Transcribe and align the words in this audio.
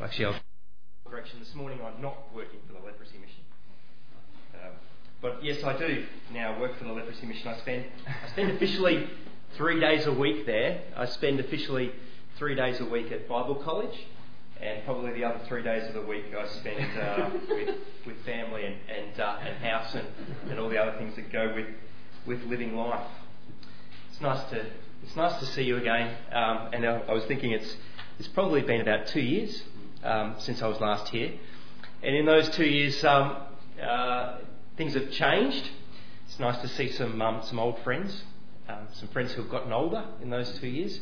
Actually, 0.00 0.26
I 0.26 0.28
was 0.28 0.38
correction 1.10 1.40
this 1.40 1.52
morning. 1.56 1.80
I'm 1.84 2.00
not 2.00 2.32
working 2.32 2.60
for 2.68 2.74
the 2.74 2.86
leprosy 2.86 3.18
mission. 3.18 3.42
Um, 4.54 4.70
but 5.20 5.42
yes, 5.42 5.64
I 5.64 5.76
do 5.76 6.06
now 6.32 6.60
work 6.60 6.78
for 6.78 6.84
the 6.84 6.92
leprosy 6.92 7.26
mission. 7.26 7.48
I 7.48 7.58
spend 7.58 7.84
I 8.06 8.28
spend 8.28 8.52
officially 8.52 9.08
three 9.56 9.80
days 9.80 10.06
a 10.06 10.12
week 10.12 10.46
there. 10.46 10.82
I 10.96 11.06
spend 11.06 11.40
officially 11.40 11.90
three 12.36 12.54
days 12.54 12.78
a 12.78 12.84
week 12.84 13.10
at 13.10 13.28
Bible 13.28 13.56
college, 13.56 14.06
and 14.60 14.84
probably 14.84 15.14
the 15.14 15.24
other 15.24 15.40
three 15.48 15.64
days 15.64 15.88
of 15.88 15.94
the 15.94 16.02
week 16.02 16.26
I 16.32 16.46
spend 16.46 16.98
uh, 17.00 17.30
with, 17.48 17.76
with 18.06 18.24
family 18.24 18.66
and 18.66 18.76
and, 18.88 19.18
uh, 19.18 19.38
and 19.40 19.56
house 19.64 19.96
and, 19.96 20.06
and 20.48 20.60
all 20.60 20.68
the 20.68 20.78
other 20.78 20.96
things 20.96 21.16
that 21.16 21.32
go 21.32 21.52
with 21.56 21.66
with 22.24 22.48
living 22.48 22.76
life. 22.76 23.04
It's 24.12 24.20
nice 24.20 24.48
to 24.50 24.64
it's 25.02 25.16
nice 25.16 25.40
to 25.40 25.46
see 25.46 25.62
you 25.62 25.76
again. 25.76 26.14
Um, 26.30 26.68
and 26.72 26.86
I, 26.86 26.98
I 27.00 27.12
was 27.14 27.24
thinking 27.24 27.50
it's 27.50 27.76
it's 28.20 28.28
probably 28.28 28.62
been 28.62 28.80
about 28.80 29.08
two 29.08 29.22
years 29.22 29.64
um, 30.04 30.34
since 30.38 30.62
I 30.62 30.66
was 30.68 30.80
last 30.80 31.08
here. 31.08 31.32
And 32.02 32.14
in 32.14 32.26
those 32.26 32.48
two 32.50 32.64
years, 32.64 33.02
um, 33.04 33.36
uh, 33.82 34.38
things 34.76 34.94
have 34.94 35.10
changed. 35.10 35.70
It's 36.26 36.38
nice 36.38 36.60
to 36.60 36.68
see 36.68 36.90
some, 36.92 37.20
um, 37.20 37.42
some 37.42 37.58
old 37.58 37.78
friends, 37.80 38.22
um, 38.68 38.86
some 38.92 39.08
friends 39.08 39.32
who 39.32 39.42
have 39.42 39.50
gotten 39.50 39.72
older 39.72 40.04
in 40.22 40.30
those 40.30 40.58
two 40.58 40.68
years, 40.68 41.00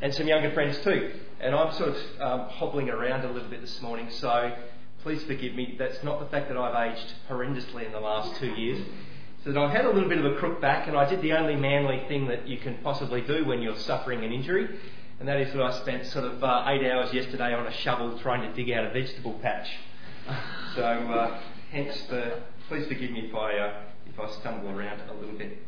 and 0.00 0.14
some 0.14 0.26
younger 0.26 0.50
friends 0.52 0.78
too. 0.80 1.12
And 1.40 1.54
I'm 1.54 1.72
sort 1.74 1.90
of 1.90 1.96
um, 2.20 2.48
hobbling 2.48 2.88
around 2.88 3.24
a 3.24 3.30
little 3.30 3.48
bit 3.48 3.60
this 3.60 3.82
morning, 3.82 4.08
so 4.10 4.54
please 5.02 5.22
forgive 5.24 5.54
me. 5.54 5.76
That's 5.78 6.02
not 6.02 6.20
the 6.20 6.26
fact 6.26 6.48
that 6.48 6.56
I've 6.56 6.92
aged 6.92 7.12
horrendously 7.28 7.86
in 7.86 7.92
the 7.92 8.00
last 8.00 8.36
two 8.36 8.50
years. 8.54 8.84
So 9.44 9.52
that 9.52 9.60
I've 9.60 9.70
had 9.70 9.84
a 9.84 9.90
little 9.90 10.08
bit 10.08 10.18
of 10.18 10.24
a 10.24 10.34
crook 10.36 10.60
back, 10.60 10.88
and 10.88 10.96
I 10.96 11.08
did 11.08 11.22
the 11.22 11.32
only 11.32 11.54
manly 11.54 12.02
thing 12.08 12.26
that 12.28 12.48
you 12.48 12.58
can 12.58 12.78
possibly 12.82 13.20
do 13.20 13.44
when 13.44 13.62
you're 13.62 13.76
suffering 13.76 14.24
an 14.24 14.32
injury, 14.32 14.68
and 15.18 15.28
that 15.28 15.40
is 15.40 15.52
that 15.52 15.62
I 15.62 15.80
spent 15.80 16.06
sort 16.06 16.24
of 16.24 16.42
uh, 16.42 16.64
eight 16.68 16.88
hours 16.90 17.12
yesterday 17.12 17.52
on 17.54 17.66
a 17.66 17.72
shovel 17.72 18.18
trying 18.20 18.42
to 18.42 18.52
dig 18.54 18.72
out 18.72 18.84
a 18.84 18.90
vegetable 18.90 19.34
patch. 19.34 19.68
So, 20.74 20.84
uh, 20.84 21.40
hence 21.72 21.98
the. 22.02 22.40
Please 22.68 22.86
forgive 22.86 23.10
me 23.10 23.28
if 23.28 23.34
I 23.34 23.56
uh, 23.56 23.80
if 24.06 24.20
I 24.20 24.30
stumble 24.38 24.68
around 24.68 25.00
a 25.08 25.14
little 25.14 25.36
bit. 25.36 25.58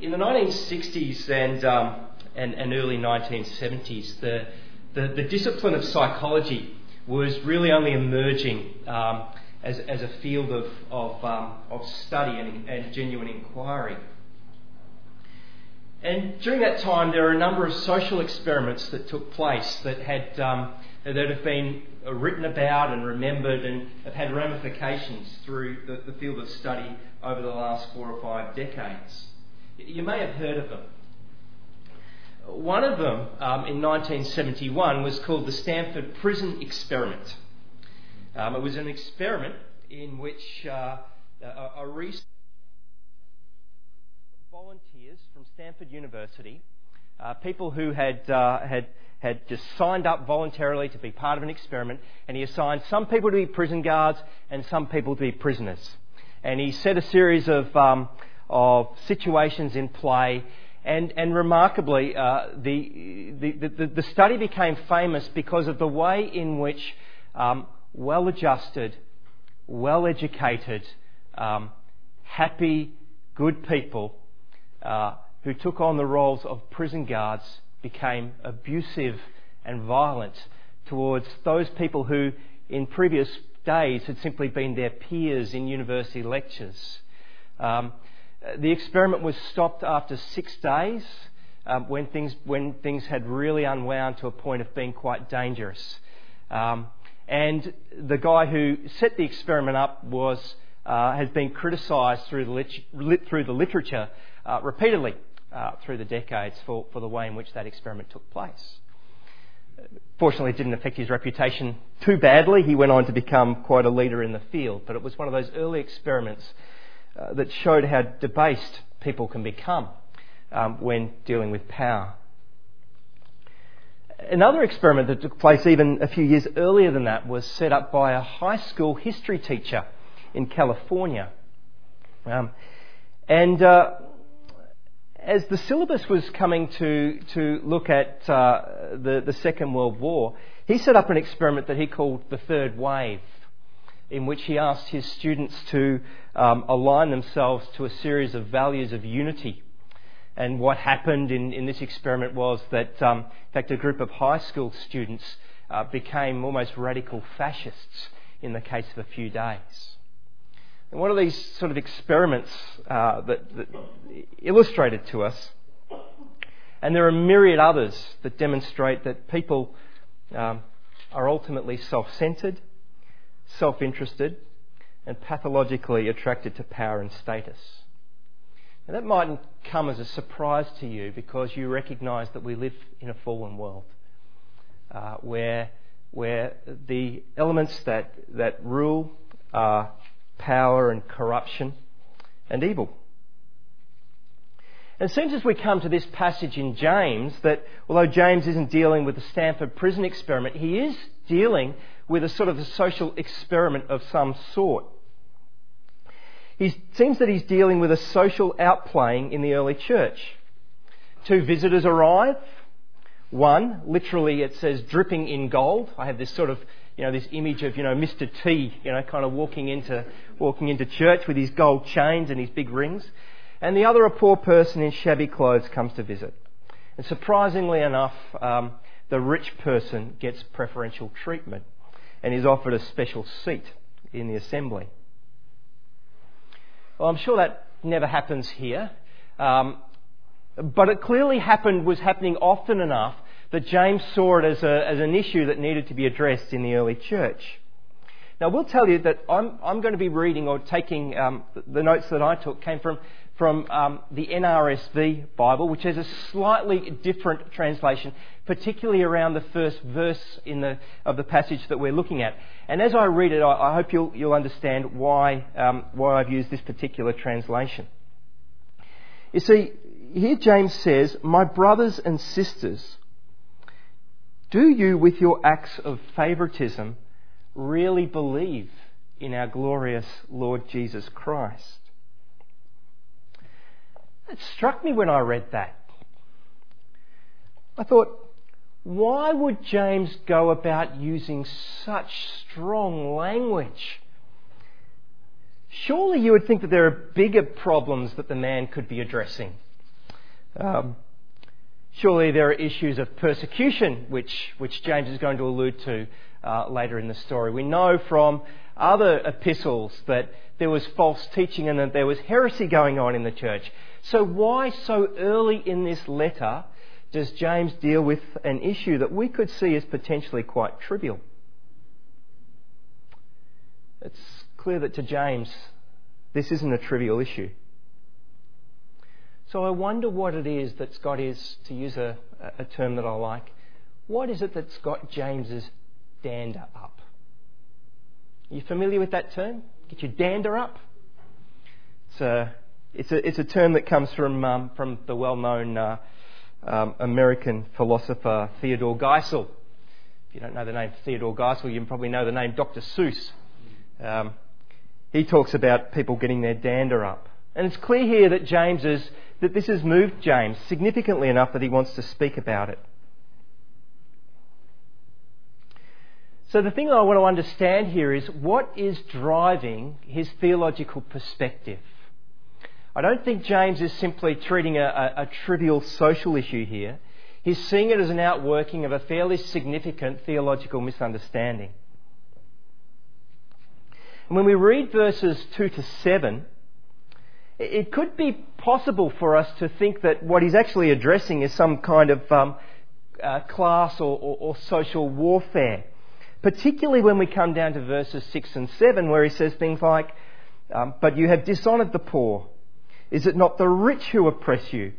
In 0.00 0.10
the 0.10 0.18
1960s 0.18 1.30
and 1.30 1.64
um, 1.64 2.08
and, 2.34 2.54
and, 2.54 2.72
early 2.72 2.98
1970s, 2.98 4.20
the, 4.20 4.46
the, 4.94 5.08
the 5.08 5.24
discipline 5.24 5.74
of 5.74 5.84
psychology 5.84 6.76
was 7.06 7.38
really 7.40 7.72
only 7.72 7.92
emerging 7.92 8.74
um, 8.86 9.24
as, 9.62 9.78
as 9.80 10.02
a 10.02 10.08
field 10.20 10.50
of, 10.50 10.66
of, 10.90 11.24
um, 11.24 11.54
of 11.70 11.86
study 11.88 12.38
and, 12.38 12.68
and 12.68 12.92
genuine 12.92 13.28
inquiry. 13.28 13.96
And 16.02 16.40
during 16.40 16.60
that 16.60 16.78
time, 16.80 17.10
there 17.10 17.22
were 17.22 17.32
a 17.32 17.38
number 17.38 17.66
of 17.66 17.74
social 17.74 18.20
experiments 18.20 18.88
that 18.90 19.08
took 19.08 19.32
place 19.32 19.80
that 19.82 19.98
had 19.98 20.38
um, 20.38 20.74
that 21.04 21.16
have 21.16 21.42
been 21.42 21.82
written 22.06 22.44
about 22.44 22.92
and 22.92 23.04
remembered 23.04 23.64
and 23.64 23.88
have 24.04 24.14
had 24.14 24.32
ramifications 24.32 25.38
through 25.44 25.78
the, 25.86 26.10
the, 26.10 26.18
field 26.18 26.38
of 26.38 26.48
study 26.48 26.96
over 27.22 27.42
the 27.42 27.48
last 27.48 27.92
four 27.94 28.10
or 28.10 28.22
five 28.22 28.54
decades. 28.54 29.26
You 29.76 30.02
may 30.02 30.20
have 30.20 30.36
heard 30.36 30.58
of 30.58 30.68
them. 30.68 30.82
One 32.46 32.84
of 32.84 32.98
them 32.98 33.28
um, 33.40 33.66
in 33.66 33.82
1971 33.82 35.02
was 35.02 35.18
called 35.20 35.46
the 35.46 35.52
Stanford 35.52 36.14
Prison 36.16 36.62
Experiment. 36.62 37.36
Um, 38.36 38.54
it 38.54 38.62
was 38.62 38.76
an 38.76 38.88
experiment 38.88 39.56
in 39.90 40.18
which 40.18 40.66
uh, 40.66 40.98
a, 41.42 41.70
a 41.78 41.86
researcher 41.86 42.24
volunteers 44.50 44.87
from 44.87 44.87
Stanford 45.58 45.90
University, 45.90 46.62
uh, 47.18 47.34
people 47.34 47.72
who 47.72 47.90
had, 47.90 48.30
uh, 48.30 48.60
had, 48.60 48.86
had 49.18 49.40
just 49.48 49.60
signed 49.76 50.06
up 50.06 50.24
voluntarily 50.24 50.88
to 50.88 50.98
be 50.98 51.10
part 51.10 51.36
of 51.36 51.42
an 51.42 51.50
experiment, 51.50 51.98
and 52.28 52.36
he 52.36 52.44
assigned 52.44 52.80
some 52.88 53.06
people 53.06 53.28
to 53.28 53.36
be 53.36 53.44
prison 53.44 53.82
guards 53.82 54.20
and 54.52 54.64
some 54.66 54.86
people 54.86 55.16
to 55.16 55.20
be 55.20 55.32
prisoners. 55.32 55.96
And 56.44 56.60
he 56.60 56.70
set 56.70 56.96
a 56.96 57.02
series 57.02 57.48
of, 57.48 57.74
um, 57.74 58.08
of 58.48 58.96
situations 59.08 59.74
in 59.74 59.88
play, 59.88 60.44
and, 60.84 61.12
and 61.16 61.34
remarkably, 61.34 62.14
uh, 62.14 62.50
the, 62.56 63.34
the, 63.40 63.66
the, 63.66 63.86
the, 63.88 64.02
study 64.04 64.36
became 64.36 64.76
famous 64.88 65.26
because 65.34 65.66
of 65.66 65.80
the 65.80 65.88
way 65.88 66.30
in 66.32 66.60
which 66.60 66.94
um, 67.34 67.66
well 67.92 68.28
adjusted, 68.28 68.94
well 69.66 70.06
educated, 70.06 70.86
um, 71.36 71.72
happy, 72.22 72.92
good 73.34 73.66
people 73.66 74.14
uh, 74.82 75.14
who 75.44 75.54
took 75.54 75.80
on 75.80 75.96
the 75.96 76.06
roles 76.06 76.44
of 76.44 76.68
prison 76.70 77.04
guards 77.04 77.44
became 77.82 78.32
abusive 78.44 79.20
and 79.64 79.82
violent 79.82 80.34
towards 80.86 81.26
those 81.44 81.68
people 81.70 82.04
who, 82.04 82.32
in 82.68 82.86
previous 82.86 83.28
days, 83.64 84.02
had 84.04 84.18
simply 84.20 84.48
been 84.48 84.74
their 84.74 84.90
peers 84.90 85.54
in 85.54 85.68
university 85.68 86.22
lectures. 86.22 86.98
Um, 87.60 87.92
the 88.58 88.70
experiment 88.70 89.22
was 89.22 89.36
stopped 89.52 89.82
after 89.82 90.16
six 90.16 90.56
days 90.56 91.04
um, 91.66 91.88
when, 91.88 92.06
things, 92.06 92.34
when 92.44 92.74
things 92.74 93.04
had 93.06 93.26
really 93.26 93.64
unwound 93.64 94.16
to 94.18 94.26
a 94.26 94.30
point 94.30 94.62
of 94.62 94.74
being 94.74 94.92
quite 94.92 95.28
dangerous. 95.28 95.98
Um, 96.50 96.86
and 97.26 97.74
the 97.96 98.16
guy 98.16 98.46
who 98.46 98.78
set 98.98 99.16
the 99.18 99.24
experiment 99.24 99.76
up 99.76 100.02
was, 100.04 100.54
uh, 100.86 101.14
has 101.14 101.28
been 101.30 101.50
criticised 101.50 102.22
through 102.28 102.46
the, 102.46 102.64
lit- 102.94 103.28
through 103.28 103.44
the 103.44 103.52
literature 103.52 104.08
uh, 104.46 104.60
repeatedly 104.62 105.14
uh, 105.52 105.72
through 105.84 105.98
the 105.98 106.04
decades 106.04 106.56
for, 106.66 106.86
for 106.92 107.00
the 107.00 107.08
way 107.08 107.26
in 107.26 107.34
which 107.34 107.52
that 107.54 107.66
experiment 107.66 108.10
took 108.10 108.28
place. 108.30 108.78
Fortunately, 110.18 110.50
it 110.50 110.56
didn't 110.56 110.74
affect 110.74 110.96
his 110.96 111.08
reputation 111.08 111.76
too 112.00 112.16
badly. 112.16 112.62
He 112.62 112.74
went 112.74 112.90
on 112.90 113.06
to 113.06 113.12
become 113.12 113.62
quite 113.62 113.84
a 113.84 113.90
leader 113.90 114.22
in 114.22 114.32
the 114.32 114.42
field, 114.50 114.82
but 114.86 114.96
it 114.96 115.02
was 115.02 115.16
one 115.16 115.28
of 115.28 115.32
those 115.32 115.50
early 115.54 115.80
experiments 115.80 116.42
uh, 117.18 117.34
that 117.34 117.52
showed 117.52 117.84
how 117.84 118.02
debased 118.02 118.80
people 119.00 119.28
can 119.28 119.42
become 119.42 119.88
um, 120.50 120.80
when 120.80 121.12
dealing 121.24 121.50
with 121.50 121.68
power. 121.68 122.14
Another 124.18 124.64
experiment 124.64 125.06
that 125.08 125.22
took 125.22 125.38
place 125.38 125.64
even 125.64 126.02
a 126.02 126.08
few 126.08 126.24
years 126.24 126.46
earlier 126.56 126.90
than 126.90 127.04
that 127.04 127.28
was 127.28 127.46
set 127.46 127.72
up 127.72 127.92
by 127.92 128.12
a 128.12 128.20
high 128.20 128.56
school 128.56 128.96
history 128.96 129.38
teacher 129.38 129.84
in 130.34 130.46
California. 130.46 131.30
Um, 132.26 132.50
and 133.28 133.62
uh, 133.62 133.94
as 135.28 135.44
the 135.48 135.58
syllabus 135.58 136.08
was 136.08 136.28
coming 136.30 136.68
to, 136.68 137.20
to 137.34 137.60
look 137.62 137.90
at 137.90 138.26
uh, 138.30 138.62
the, 138.94 139.22
the 139.24 139.34
Second 139.34 139.74
World 139.74 140.00
War, 140.00 140.34
he 140.66 140.78
set 140.78 140.96
up 140.96 141.10
an 141.10 141.18
experiment 141.18 141.66
that 141.66 141.76
he 141.76 141.86
called 141.86 142.22
the 142.30 142.38
Third 142.38 142.78
Wave, 142.78 143.20
in 144.08 144.24
which 144.24 144.44
he 144.44 144.56
asked 144.56 144.88
his 144.88 145.04
students 145.04 145.54
to 145.68 146.00
um, 146.34 146.64
align 146.66 147.10
themselves 147.10 147.66
to 147.74 147.84
a 147.84 147.90
series 147.90 148.34
of 148.34 148.46
values 148.46 148.94
of 148.94 149.04
unity. 149.04 149.62
And 150.34 150.60
what 150.60 150.78
happened 150.78 151.30
in, 151.30 151.52
in 151.52 151.66
this 151.66 151.82
experiment 151.82 152.32
was 152.32 152.62
that, 152.70 153.02
um, 153.02 153.18
in 153.18 153.52
fact, 153.52 153.70
a 153.70 153.76
group 153.76 154.00
of 154.00 154.08
high 154.08 154.38
school 154.38 154.72
students 154.86 155.36
uh, 155.68 155.84
became 155.84 156.42
almost 156.42 156.74
radical 156.78 157.22
fascists 157.36 158.08
in 158.40 158.54
the 158.54 158.62
case 158.62 158.86
of 158.96 159.04
a 159.04 159.10
few 159.14 159.28
days. 159.28 159.97
And 160.90 161.00
one 161.00 161.10
of 161.10 161.16
these 161.16 161.36
sort 161.58 161.70
of 161.70 161.76
experiments 161.76 162.50
uh, 162.88 163.20
that, 163.22 163.56
that 163.56 163.68
illustrated 164.42 165.06
to 165.08 165.22
us, 165.22 165.50
and 166.80 166.94
there 166.94 167.06
are 167.06 167.12
myriad 167.12 167.58
others 167.58 168.16
that 168.22 168.38
demonstrate 168.38 169.04
that 169.04 169.28
people 169.28 169.74
um, 170.34 170.62
are 171.12 171.28
ultimately 171.28 171.76
self 171.76 172.12
centered, 172.14 172.60
self 173.58 173.82
interested, 173.82 174.36
and 175.06 175.20
pathologically 175.20 176.08
attracted 176.08 176.54
to 176.56 176.62
power 176.62 177.00
and 177.00 177.12
status. 177.12 177.58
And 178.86 178.94
that 178.94 179.04
mightn't 179.04 179.40
come 179.64 179.90
as 179.90 179.98
a 179.98 180.04
surprise 180.04 180.66
to 180.80 180.86
you 180.86 181.12
because 181.14 181.54
you 181.54 181.68
recognise 181.68 182.28
that 182.30 182.42
we 182.42 182.54
live 182.54 182.72
in 183.00 183.10
a 183.10 183.14
fallen 183.14 183.58
world 183.58 183.84
uh, 184.90 185.16
where, 185.16 185.70
where 186.10 186.54
the 186.86 187.22
elements 187.36 187.78
that, 187.84 188.14
that 188.30 188.64
rule 188.64 189.12
are 189.52 189.92
power 190.38 190.90
and 190.90 191.06
corruption 191.06 191.74
and 192.48 192.64
evil. 192.64 192.90
And 195.00 195.10
it 195.10 195.14
seems 195.14 195.32
as 195.32 195.44
we 195.44 195.54
come 195.54 195.80
to 195.80 195.88
this 195.88 196.06
passage 196.06 196.58
in 196.58 196.74
James 196.74 197.32
that 197.42 197.64
although 197.88 198.06
James 198.06 198.46
isn't 198.48 198.70
dealing 198.70 199.04
with 199.04 199.14
the 199.14 199.20
Stanford 199.20 199.76
prison 199.76 200.04
experiment, 200.04 200.56
he 200.56 200.78
is 200.78 200.96
dealing 201.28 201.74
with 202.08 202.24
a 202.24 202.28
sort 202.28 202.48
of 202.48 202.58
a 202.58 202.64
social 202.64 203.12
experiment 203.16 203.84
of 203.88 204.02
some 204.10 204.34
sort. 204.54 204.86
He 206.58 206.74
seems 206.94 207.18
that 207.18 207.28
he's 207.28 207.44
dealing 207.44 207.78
with 207.78 207.92
a 207.92 207.96
social 207.96 208.54
outplaying 208.58 209.30
in 209.30 209.42
the 209.42 209.54
early 209.54 209.74
church. 209.74 210.18
Two 211.24 211.42
visitors 211.42 211.84
arrive. 211.84 212.36
One, 213.30 213.82
literally, 213.86 214.42
it 214.42 214.56
says 214.56 214.80
dripping 214.82 215.28
in 215.28 215.50
gold. 215.50 215.90
I 215.96 216.06
have 216.06 216.18
this 216.18 216.30
sort 216.30 216.50
of 216.50 216.58
you 216.98 217.04
know, 217.04 217.12
this 217.12 217.28
image 217.30 217.62
of, 217.62 217.76
you 217.76 217.84
know, 217.84 217.94
Mr. 217.94 218.28
T, 218.42 218.74
you 218.82 218.90
know, 218.90 219.00
kind 219.04 219.24
of 219.24 219.30
walking 219.32 219.68
into, 219.68 220.04
walking 220.40 220.66
into 220.66 220.84
church 220.84 221.28
with 221.28 221.36
his 221.36 221.48
gold 221.50 221.86
chains 221.86 222.28
and 222.28 222.40
his 222.40 222.50
big 222.50 222.70
rings. 222.70 223.08
And 223.60 223.76
the 223.76 223.84
other, 223.84 224.04
a 224.04 224.10
poor 224.10 224.36
person 224.36 224.82
in 224.82 224.90
shabby 224.90 225.28
clothes, 225.28 225.68
comes 225.68 225.92
to 225.92 226.02
visit. 226.02 226.34
And 226.96 227.06
surprisingly 227.06 227.82
enough, 227.82 228.14
um, 228.42 228.72
the 229.10 229.20
rich 229.20 229.56
person 229.58 230.16
gets 230.18 230.42
preferential 230.52 231.12
treatment 231.22 231.62
and 232.20 232.34
is 232.34 232.44
offered 232.44 232.74
a 232.74 232.84
special 232.84 233.24
seat 233.44 233.64
in 234.12 234.26
the 234.26 234.34
assembly. 234.34 234.88
Well, 236.98 237.08
I'm 237.08 237.16
sure 237.16 237.36
that 237.36 237.68
never 237.84 238.08
happens 238.08 238.48
here, 238.48 238.90
um, 239.38 239.76
but 240.56 240.88
it 240.88 241.00
clearly 241.00 241.38
happened, 241.38 241.86
was 241.86 242.00
happening 242.00 242.34
often 242.38 242.80
enough 242.80 243.14
that 243.50 243.66
James 243.66 244.02
saw 244.14 244.38
it 244.38 244.44
as, 244.44 244.62
a, 244.62 244.86
as 244.86 245.00
an 245.00 245.14
issue 245.14 245.46
that 245.46 245.58
needed 245.58 245.88
to 245.88 245.94
be 245.94 246.06
addressed 246.06 246.52
in 246.52 246.62
the 246.62 246.74
early 246.74 246.94
church. 246.94 247.42
Now, 248.40 248.50
we'll 248.50 248.64
tell 248.64 248.88
you 248.88 248.98
that 249.00 249.20
I'm, 249.28 249.58
I'm 249.64 249.80
going 249.80 249.92
to 249.92 249.98
be 249.98 250.08
reading 250.08 250.46
or 250.46 250.60
taking 250.60 251.16
um, 251.18 251.42
the 251.66 251.82
notes 251.82 252.08
that 252.10 252.22
I 252.22 252.36
took 252.36 252.60
came 252.60 252.78
from, 252.78 252.98
from 253.36 253.68
um, 253.68 254.00
the 254.12 254.26
NRSV 254.26 255.26
Bible, 255.36 255.68
which 255.68 255.82
has 255.82 255.96
a 255.96 256.06
slightly 256.30 256.90
different 257.02 257.50
translation, 257.50 258.12
particularly 258.46 259.02
around 259.02 259.34
the 259.34 259.44
first 259.52 259.80
verse 259.82 260.40
in 260.44 260.60
the, 260.60 260.78
of 261.04 261.16
the 261.16 261.24
passage 261.24 261.66
that 261.68 261.80
we're 261.80 261.92
looking 261.92 262.22
at. 262.22 262.36
And 262.68 262.80
as 262.80 262.94
I 262.94 263.06
read 263.06 263.32
it, 263.32 263.40
I, 263.40 263.70
I 263.70 263.74
hope 263.74 263.92
you'll, 263.92 264.12
you'll 264.14 264.34
understand 264.34 264.94
why, 264.94 265.44
um, 265.56 265.86
why 265.92 266.20
I've 266.20 266.30
used 266.30 266.50
this 266.50 266.60
particular 266.60 267.12
translation. 267.12 267.88
You 269.32 269.40
see, 269.40 269.72
here 270.14 270.36
James 270.36 270.72
says, 270.74 271.16
My 271.22 271.44
brothers 271.44 271.98
and 271.98 272.20
sisters, 272.20 272.97
do 274.50 274.68
you, 274.68 274.96
with 274.96 275.20
your 275.20 275.44
acts 275.44 275.78
of 275.84 276.00
favouritism, 276.16 276.96
really 277.54 278.06
believe 278.06 278.70
in 279.20 279.34
our 279.34 279.46
glorious 279.46 280.06
Lord 280.30 280.68
Jesus 280.68 281.08
Christ? 281.14 281.78
It 284.30 284.38
struck 284.56 284.84
me 284.84 284.92
when 284.92 285.08
I 285.08 285.20
read 285.20 285.46
that. 285.52 285.74
I 287.76 287.84
thought, 287.84 288.08
why 288.84 289.32
would 289.32 289.62
James 289.62 290.16
go 290.26 290.50
about 290.50 290.96
using 290.96 291.46
such 291.84 292.10
strong 292.50 293.16
language? 293.16 294.00
Surely 295.68 296.20
you 296.20 296.32
would 296.32 296.46
think 296.46 296.62
that 296.62 296.70
there 296.70 296.86
are 296.86 297.12
bigger 297.14 297.42
problems 297.42 298.14
that 298.14 298.28
the 298.28 298.34
man 298.34 298.66
could 298.66 298.88
be 298.88 299.00
addressing. 299.00 299.52
Um, 300.56 300.96
surely 301.98 302.30
there 302.30 302.48
are 302.48 302.52
issues 302.52 302.98
of 302.98 303.16
persecution, 303.16 304.06
which, 304.08 304.52
which 304.58 304.82
James 304.82 305.08
is 305.08 305.18
going 305.18 305.38
to 305.38 305.44
allude 305.44 305.78
to 305.80 306.06
uh, 306.44 306.68
later 306.68 306.98
in 306.98 307.08
the 307.08 307.14
story. 307.14 307.50
We 307.50 307.62
know 307.62 307.98
from 308.08 308.42
other 308.76 309.18
epistles 309.18 309.92
that 310.06 310.30
there 310.58 310.70
was 310.70 310.86
false 310.96 311.26
teaching 311.34 311.68
and 311.68 311.78
that 311.78 311.92
there 311.92 312.06
was 312.06 312.18
heresy 312.20 312.66
going 312.66 312.98
on 312.98 313.14
in 313.14 313.24
the 313.24 313.30
church. 313.30 313.70
So, 314.02 314.24
why 314.24 314.70
so 314.70 315.08
early 315.18 315.56
in 315.56 315.84
this 315.84 316.06
letter 316.08 316.64
does 317.10 317.30
James 317.32 317.72
deal 317.74 318.02
with 318.02 318.20
an 318.44 318.60
issue 318.60 318.98
that 318.98 319.12
we 319.12 319.28
could 319.28 319.50
see 319.50 319.74
as 319.74 319.84
potentially 319.84 320.42
quite 320.42 320.80
trivial? 320.80 321.18
It's 324.00 324.44
clear 324.56 324.78
that 324.80 324.94
to 324.94 325.02
James, 325.02 325.52
this 326.32 326.52
isn't 326.52 326.72
a 326.72 326.78
trivial 326.78 327.18
issue. 327.18 327.50
So 329.50 329.64
I 329.64 329.70
wonder 329.70 330.10
what 330.10 330.34
it 330.34 330.46
is 330.46 330.74
that's 330.78 330.98
got 330.98 331.18
his, 331.18 331.56
to 331.68 331.74
use 331.74 331.96
a, 331.96 332.18
a 332.58 332.64
term 332.66 332.96
that 332.96 333.06
I 333.06 333.12
like, 333.12 333.50
what 334.06 334.28
is 334.28 334.42
it 334.42 334.52
that's 334.52 334.76
got 334.78 335.10
James's 335.10 335.70
dander 336.22 336.66
up? 336.74 337.00
Are 338.50 338.54
you 338.54 338.62
familiar 338.62 339.00
with 339.00 339.12
that 339.12 339.32
term? 339.32 339.62
Get 339.88 340.02
your 340.02 340.12
dander 340.12 340.58
up? 340.58 340.78
It's 342.10 342.20
a, 342.20 342.54
it's 342.92 343.10
a, 343.10 343.26
it's 343.26 343.38
a 343.38 343.44
term 343.44 343.72
that 343.72 343.86
comes 343.86 344.12
from, 344.12 344.44
um, 344.44 344.70
from 344.76 344.98
the 345.06 345.16
well 345.16 345.36
known 345.36 345.78
uh, 345.78 345.96
um, 346.66 346.94
American 346.98 347.66
philosopher 347.76 348.50
Theodore 348.60 348.98
Geisel. 348.98 349.46
If 350.28 350.34
you 350.34 350.40
don't 350.40 350.52
know 350.54 350.64
the 350.66 350.72
name 350.72 350.92
Theodore 351.06 351.34
Geisel, 351.34 351.72
you 351.72 351.82
probably 351.86 352.10
know 352.10 352.26
the 352.26 352.32
name 352.32 352.52
Dr. 352.54 352.80
Seuss. 352.80 353.30
Um, 353.98 354.34
he 355.10 355.24
talks 355.24 355.54
about 355.54 355.92
people 355.92 356.16
getting 356.16 356.42
their 356.42 356.54
dander 356.54 357.02
up. 357.04 357.28
And 357.54 357.66
it's 357.66 357.76
clear 357.76 358.04
here 358.04 358.28
that 358.28 358.44
James 358.44 358.84
is, 358.84 359.02
that 359.40 359.54
this 359.54 359.66
has 359.66 359.82
moved 359.82 360.20
James 360.20 360.56
significantly 360.66 361.28
enough 361.28 361.52
that 361.52 361.62
he 361.62 361.68
wants 361.68 361.94
to 361.94 362.02
speak 362.02 362.36
about 362.36 362.68
it. 362.68 362.78
So 366.50 366.62
the 366.62 366.70
thing 366.70 366.90
I 366.90 367.02
want 367.02 367.18
to 367.18 367.24
understand 367.24 367.88
here 367.92 368.12
is 368.12 368.26
what 368.30 368.72
is 368.74 368.98
driving 369.10 369.98
his 370.06 370.30
theological 370.40 371.02
perspective. 371.02 371.78
I 372.96 373.02
don't 373.02 373.22
think 373.24 373.44
James 373.44 373.80
is 373.82 373.92
simply 373.92 374.34
treating 374.34 374.78
a, 374.78 374.84
a, 374.84 375.22
a, 375.22 375.26
trivial 375.44 375.82
social 375.82 376.36
issue 376.36 376.64
here. 376.64 376.98
He's 377.42 377.62
seeing 377.68 377.90
it 377.90 378.00
as 378.00 378.10
an 378.10 378.18
outworking 378.18 378.84
of 378.84 378.92
a 378.92 378.98
fairly 378.98 379.36
significant 379.36 380.24
theological 380.24 380.80
misunderstanding. 380.80 381.70
And 384.28 384.36
when 384.36 384.46
we 384.46 384.54
read 384.54 384.90
verses 384.90 385.44
2 385.54 385.68
to 385.68 385.82
7, 385.82 386.46
it 387.58 387.90
could 387.90 388.16
be 388.16 388.32
possible 388.58 389.12
for 389.18 389.36
us 389.36 389.48
to 389.58 389.68
think 389.68 390.02
that 390.02 390.22
what 390.22 390.42
he's 390.42 390.54
actually 390.54 390.90
addressing 390.90 391.42
is 391.42 391.52
some 391.52 391.78
kind 391.78 392.10
of 392.10 392.30
um, 392.30 392.56
uh, 393.22 393.40
class 393.40 394.00
or, 394.00 394.18
or, 394.18 394.36
or 394.40 394.56
social 394.56 395.08
warfare. 395.08 395.84
Particularly 396.40 397.02
when 397.02 397.18
we 397.18 397.26
come 397.26 397.54
down 397.54 397.72
to 397.72 397.80
verses 397.84 398.24
6 398.32 398.54
and 398.54 398.70
7, 398.78 399.10
where 399.10 399.24
he 399.24 399.30
says 399.30 399.54
things 399.54 399.82
like, 399.82 400.10
um, 400.72 400.94
But 401.00 401.16
you 401.16 401.28
have 401.28 401.44
dishonoured 401.44 401.92
the 401.92 401.98
poor. 401.98 402.46
Is 403.10 403.26
it 403.26 403.36
not 403.36 403.58
the 403.58 403.68
rich 403.68 404.04
who 404.12 404.28
oppress 404.28 404.72
you? 404.72 404.92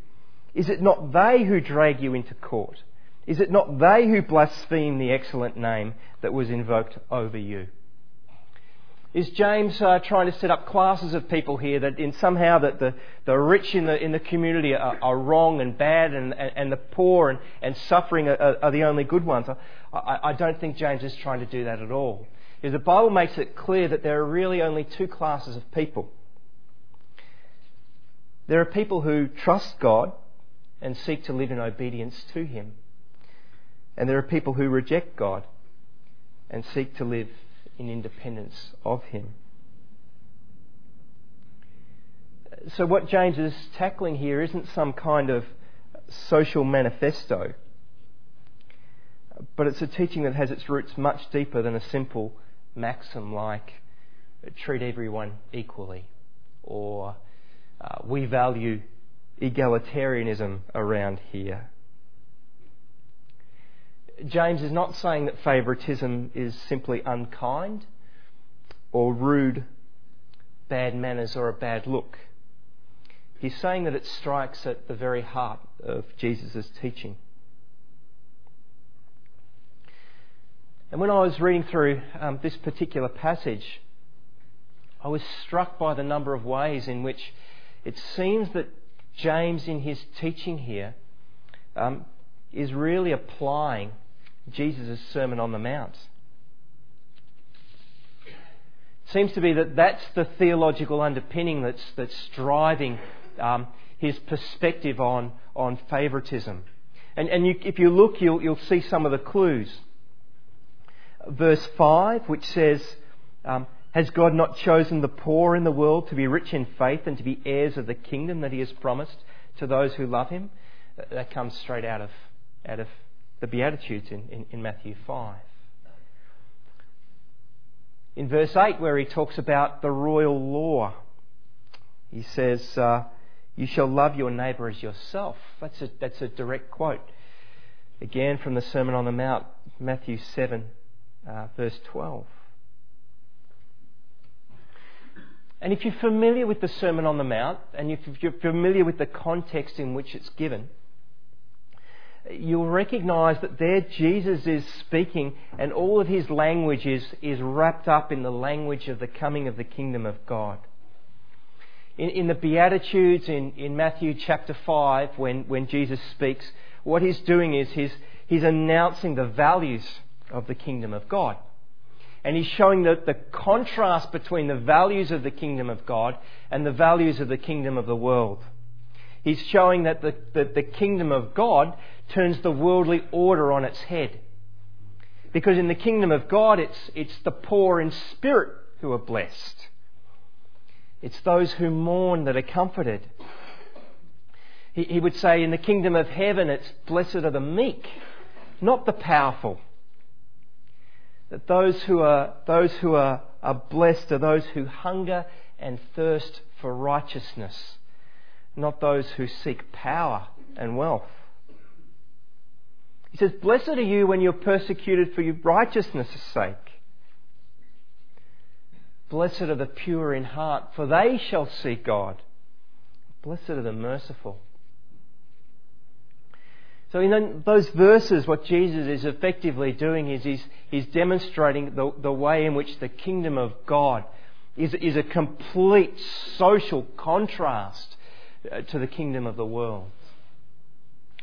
Is 0.54 0.70
it 0.70 0.82
not 0.82 1.14
they 1.14 1.44
who 1.44 1.62
drag 1.62 2.02
you 2.02 2.14
into 2.14 2.34
court? 2.34 2.84
Is 3.26 3.40
it 3.40 3.52
not 3.52 3.78
they 3.80 4.08
who 4.08 4.22
blaspheme 4.22 4.98
the 4.98 5.12
excellent 5.12 5.56
name 5.56 5.94
that 6.22 6.34
was 6.34 6.50
invoked 6.50 6.98
over 7.12 7.38
you? 7.38 7.68
Is 9.12 9.28
James 9.32 9.82
uh, 9.82 9.98
trying 10.00 10.32
to 10.32 10.38
set 10.38 10.52
up 10.52 10.68
classes 10.68 11.16
of 11.16 11.28
people 11.28 11.58
here 11.58 11.80
that 11.80 11.98
in 11.98 12.14
somehow 12.14 12.60
that 12.60 12.80
the, 12.80 12.94
the 13.26 13.36
rich 13.36 13.74
in 13.74 13.88
the, 13.88 14.02
in 14.02 14.12
the 14.12 14.20
community 14.20 14.76
are, 14.76 15.00
are 15.02 15.18
wrong 15.18 15.62
and 15.62 15.76
bad 15.76 16.14
and, 16.14 16.32
and, 16.34 16.52
and, 16.56 16.72
the 16.72 16.78
poor 16.78 17.32
and, 17.32 17.40
and 17.64 17.76
suffering 17.76 18.28
are, 18.28 18.58
are 18.62 18.70
the 18.70 18.84
only 18.84 19.04
good 19.04 19.26
ones? 19.26 19.48
I, 19.92 20.20
I 20.24 20.34
don't 20.34 20.60
think 20.60 20.78
James 20.78 21.04
is 21.04 21.16
trying 21.16 21.40
to 21.40 21.48
do 21.48 21.64
that 21.64 21.82
at 21.82 21.90
all. 21.90 22.28
The 22.62 22.78
Bible 22.78 23.10
makes 23.10 23.36
it 23.40 23.56
clear 23.56 23.88
that 23.88 24.04
there 24.04 24.20
are 24.20 24.26
really 24.26 24.62
only 24.62 24.84
two 24.84 25.08
classes 25.08 25.56
of 25.56 25.72
people. 25.72 26.12
There 28.48 28.62
are 28.62 28.66
people 28.66 29.02
who 29.02 29.28
trust 29.28 29.80
God 29.80 30.12
and 30.82 30.96
seek 30.96 31.24
to 31.26 31.34
live 31.34 31.50
in 31.50 31.60
obedience 31.60 32.26
to 32.34 32.46
Him. 32.46 32.74
And 33.98 34.08
there 34.08 34.20
are 34.20 34.24
people 34.24 34.54
who 34.54 34.70
reject 34.70 35.16
God 35.16 35.46
and 36.50 36.64
seek 36.74 36.96
to 36.98 37.06
live 37.06 37.28
in 37.80 37.90
independence 37.90 38.74
of 38.86 39.04
Him. 39.06 39.34
So, 42.76 42.86
what 42.86 43.08
James 43.08 43.40
is 43.40 43.54
tackling 43.76 44.18
here 44.18 44.42
isn't 44.42 44.68
some 44.76 44.94
kind 44.94 45.30
of 45.30 45.46
social 46.08 46.64
manifesto, 46.64 47.54
but 49.56 49.66
it's 49.66 49.82
a 49.82 49.88
teaching 49.88 50.24
that 50.24 50.36
has 50.36 50.52
its 50.52 50.70
roots 50.70 50.98
much 50.98 51.32
deeper 51.32 51.62
than 51.62 51.76
a 51.76 51.82
simple 51.82 52.34
maxim 52.76 53.34
like 53.34 53.74
treat 54.56 54.82
everyone 54.82 55.34
equally 55.52 56.06
or 56.64 57.16
uh, 57.82 57.98
we 58.06 58.26
value 58.26 58.82
egalitarianism 59.42 60.60
around 60.76 61.20
here. 61.32 61.70
James 64.28 64.62
is 64.62 64.72
not 64.72 64.96
saying 64.96 65.26
that 65.26 65.40
favouritism 65.44 66.32
is 66.34 66.56
simply 66.68 67.02
unkind 67.06 67.86
or 68.92 69.14
rude, 69.14 69.64
bad 70.68 70.96
manners, 70.96 71.36
or 71.36 71.48
a 71.48 71.54
bad 71.54 71.88
look. 71.88 72.18
He's 73.40 73.56
saying 73.58 73.86
that 73.86 73.96
it 73.96 74.06
strikes 74.06 74.66
at 74.66 74.88
the 74.88 74.94
very 74.94 75.22
heart 75.22 75.60
of 75.82 76.06
Jesus' 76.18 76.70
teaching. 76.82 77.16
And 80.92 81.00
when 81.00 81.10
I 81.10 81.20
was 81.20 81.40
reading 81.40 81.64
through 81.64 82.02
um, 82.20 82.40
this 82.42 82.58
particular 82.58 83.10
passage, 83.10 83.80
I 85.04 85.08
was 85.08 85.22
struck 85.44 85.78
by 85.78 85.94
the 85.94 86.04
number 86.04 86.34
of 86.34 86.44
ways 86.44 86.88
in 86.88 87.04
which 87.04 87.34
it 87.86 87.98
seems 87.98 88.52
that 88.54 88.68
James, 89.16 89.68
in 89.68 89.82
his 89.82 90.04
teaching 90.20 90.58
here, 90.58 90.96
um, 91.76 92.06
is 92.52 92.74
really 92.74 93.12
applying 93.12 93.92
Jesus' 94.52 95.00
Sermon 95.12 95.40
on 95.40 95.52
the 95.52 95.60
Mount. 95.60 95.96
It 98.26 99.14
seems 99.14 99.32
to 99.34 99.42
be 99.42 99.54
that 99.54 99.76
that's 99.76 100.04
the 100.16 100.26
theological 100.26 101.02
underpinning 101.02 101.64
that's, 101.64 101.84
that's 101.96 102.28
driving 102.36 103.00
um, 103.40 103.68
his 103.98 104.18
perspective 104.20 105.00
on, 105.00 105.32
on 105.56 105.80
favouritism. 105.90 106.64
And, 107.16 107.28
and 107.30 107.46
you, 107.46 107.56
if 107.64 107.80
you 107.80 107.90
look, 107.90 108.22
you'll, 108.22 108.42
you'll 108.42 108.60
see 108.70 108.82
some 108.82 109.06
of 109.06 109.12
the 109.12 109.18
clues. 109.18 109.70
Verse 111.28 111.66
5, 111.78 112.30
which 112.30 112.46
says, 112.46 112.82
um, 113.44 113.68
Has 113.92 114.10
God 114.12 114.34
not 114.34 114.58
chosen 114.58 115.02
the 115.02 115.08
poor 115.08 115.56
in 115.56 115.64
the 115.64 115.72
world 115.72 116.08
to 116.10 116.16
be 116.16 116.28
rich 116.28 116.54
in 116.54 116.66
faith 116.78 117.02
and 117.06 117.18
to 117.18 117.24
be 117.24 117.42
heirs 117.46 117.78
of 117.78 117.88
the 117.88 117.94
kingdom 117.94 118.42
that 118.42 118.54
he 118.54 118.60
has 118.60 118.72
promised 118.72 119.18
to 119.58 119.68
those 119.68 119.94
who 119.96 120.06
love 120.06 120.30
him? 120.30 120.50
That 121.12 121.32
comes 121.32 121.58
straight 121.58 121.86
out 121.86 122.02
of, 122.02 122.10
out 122.66 122.80
of 122.80 122.88
the 123.40 123.48
Beatitudes 123.48 124.12
in, 124.12 124.28
in, 124.30 124.46
in 124.52 124.62
Matthew 124.62 124.96
5. 125.06 125.36
In 128.16 128.28
verse 128.28 128.56
8, 128.56 128.82
where 128.82 128.98
he 128.98 129.06
talks 129.06 129.38
about 129.38 129.82
the 129.82 129.92
royal 129.92 130.40
law, 130.52 130.94
he 132.12 132.22
says, 132.22 132.78
uh, 132.78 133.04
You 133.56 133.66
shall 133.66 133.88
love 133.88 134.16
your 134.16 134.30
neighbour 134.30 134.68
as 134.68 134.84
yourself. 134.84 135.38
That's 135.62 135.82
a, 135.82 135.90
that's 136.00 136.22
a 136.22 136.28
direct 136.28 136.70
quote. 136.72 137.02
Again 138.02 138.38
from 138.38 138.56
the 138.56 138.62
Sermon 138.62 138.96
on 138.96 139.06
the 139.06 139.12
Mount, 139.12 139.46
Matthew 139.80 140.18
7, 140.18 140.66
uh, 141.28 141.48
verse 141.56 141.80
12. 141.86 142.26
And 145.62 145.74
if 145.74 145.84
you're 145.84 145.94
familiar 145.94 146.48
with 146.48 146.62
the 146.62 146.68
Sermon 146.68 147.06
on 147.06 147.18
the 147.18 147.24
Mount, 147.24 147.60
and 147.74 147.92
if 147.92 148.00
you're 148.22 148.32
familiar 148.32 148.86
with 148.86 148.98
the 148.98 149.06
context 149.06 149.78
in 149.78 149.94
which 149.94 150.16
it's 150.16 150.30
given, 150.30 150.70
you'll 152.32 152.68
recognize 152.68 153.38
that 153.42 153.58
there 153.58 153.82
Jesus 153.82 154.46
is 154.46 154.66
speaking, 154.80 155.34
and 155.58 155.72
all 155.72 156.02
of 156.02 156.08
his 156.08 156.30
language 156.30 156.86
is, 156.86 157.06
is 157.22 157.40
wrapped 157.42 157.88
up 157.88 158.12
in 158.12 158.24
the 158.24 158.32
language 158.32 158.88
of 158.88 159.00
the 159.00 159.08
coming 159.08 159.48
of 159.48 159.58
the 159.58 159.64
kingdom 159.64 160.06
of 160.06 160.26
God. 160.26 160.60
In, 161.98 162.10
in 162.10 162.28
the 162.28 162.36
Beatitudes 162.36 163.28
in, 163.28 163.54
in 163.58 163.76
Matthew 163.76 164.14
chapter 164.14 164.56
5, 164.66 165.10
when, 165.18 165.44
when 165.48 165.68
Jesus 165.68 166.00
speaks, 166.12 166.46
what 166.84 167.02
he's 167.02 167.20
doing 167.20 167.54
is 167.54 167.70
he's, 167.70 167.92
he's 168.28 168.44
announcing 168.44 169.16
the 169.16 169.26
values 169.26 169.86
of 170.32 170.48
the 170.48 170.56
kingdom 170.56 170.94
of 170.94 171.10
God. 171.10 171.38
And 172.24 172.36
he's 172.36 172.48
showing 172.48 172.84
the, 172.84 173.02
the 173.06 173.14
contrast 173.14 174.12
between 174.12 174.48
the 174.48 174.56
values 174.56 175.12
of 175.12 175.24
the 175.24 175.32
kingdom 175.32 175.70
of 175.70 175.86
God 175.86 176.18
and 176.52 176.66
the 176.66 176.72
values 176.72 177.20
of 177.20 177.28
the 177.30 177.38
kingdom 177.38 177.78
of 177.78 177.86
the 177.86 177.96
world. 177.96 178.44
He's 179.24 179.42
showing 179.48 179.84
that 179.84 180.02
the, 180.02 180.16
the, 180.34 180.46
the 180.46 180.64
kingdom 180.64 181.12
of 181.12 181.34
God 181.34 181.78
turns 182.10 182.42
the 182.42 182.52
worldly 182.52 183.04
order 183.12 183.52
on 183.52 183.66
its 183.66 183.80
head. 183.80 184.20
Because 185.32 185.58
in 185.58 185.68
the 185.68 185.76
kingdom 185.76 186.12
of 186.12 186.28
God, 186.28 186.60
it's, 186.60 186.92
it's 186.96 187.18
the 187.24 187.32
poor 187.32 187.80
in 187.80 187.92
spirit 187.92 188.50
who 188.82 188.92
are 188.92 188.98
blessed. 188.98 189.68
It's 191.02 191.20
those 191.22 191.52
who 191.54 191.70
mourn 191.70 192.26
that 192.26 192.36
are 192.36 192.42
comforted. 192.42 193.02
He, 194.74 194.84
he 194.84 195.00
would 195.00 195.16
say, 195.16 195.44
in 195.44 195.52
the 195.52 195.58
kingdom 195.58 195.96
of 195.96 196.08
heaven, 196.08 196.50
it's 196.50 196.72
blessed 196.88 197.18
are 197.18 197.32
the 197.32 197.40
meek, 197.40 197.88
not 198.60 198.86
the 198.86 198.94
powerful 198.94 199.60
that 201.30 201.48
those 201.48 201.84
who 201.84 202.00
are, 202.00 202.34
those 202.48 202.72
who 202.74 202.96
are, 202.96 203.22
are 203.42 203.62
blessed 203.70 204.12
are 204.12 204.18
those 204.18 204.46
who 204.54 204.66
hunger 204.66 205.26
and 205.60 205.80
thirst 205.96 206.42
for 206.60 206.74
righteousness, 206.74 207.78
not 208.56 208.82
those 208.82 209.08
who 209.12 209.28
seek 209.28 209.72
power 209.72 210.28
and 210.58 210.78
wealth. 210.78 211.04
He 213.12 213.18
says, 213.18 213.32
Blessed 213.42 213.70
are 213.70 213.82
you 213.82 214.08
when 214.08 214.22
you're 214.22 214.34
persecuted 214.34 215.14
for 215.14 215.22
your 215.22 215.36
righteousness' 215.44 216.10
sake. 216.34 216.56
Blessed 219.10 219.42
are 219.42 219.56
the 219.56 219.66
pure 219.66 220.14
in 220.14 220.24
heart, 220.24 220.76
for 220.76 220.86
they 220.86 221.20
shall 221.30 221.50
see 221.50 221.76
God. 221.76 222.22
Blessed 223.24 223.50
are 223.50 223.62
the 223.64 223.74
merciful, 223.74 224.40
so 226.92 227.00
in 227.00 227.44
those 227.46 227.70
verses, 227.70 228.26
what 228.26 228.46
Jesus 228.46 228.88
is 228.88 229.06
effectively 229.06 229.72
doing 229.72 230.10
is 230.10 230.24
he's, 230.24 230.44
he's 230.72 230.88
demonstrating 230.88 231.76
the, 231.76 231.94
the 232.02 232.12
way 232.12 232.46
in 232.46 232.56
which 232.56 232.80
the 232.80 232.90
kingdom 232.90 233.38
of 233.38 233.54
God 233.68 234.06
is, 234.58 234.74
is 234.74 234.96
a 234.96 235.04
complete 235.04 235.94
social 236.38 236.84
contrast 236.98 237.96
uh, 238.52 238.62
to 238.62 238.80
the 238.80 238.88
kingdom 238.88 239.28
of 239.28 239.36
the 239.36 239.46
world. 239.46 239.92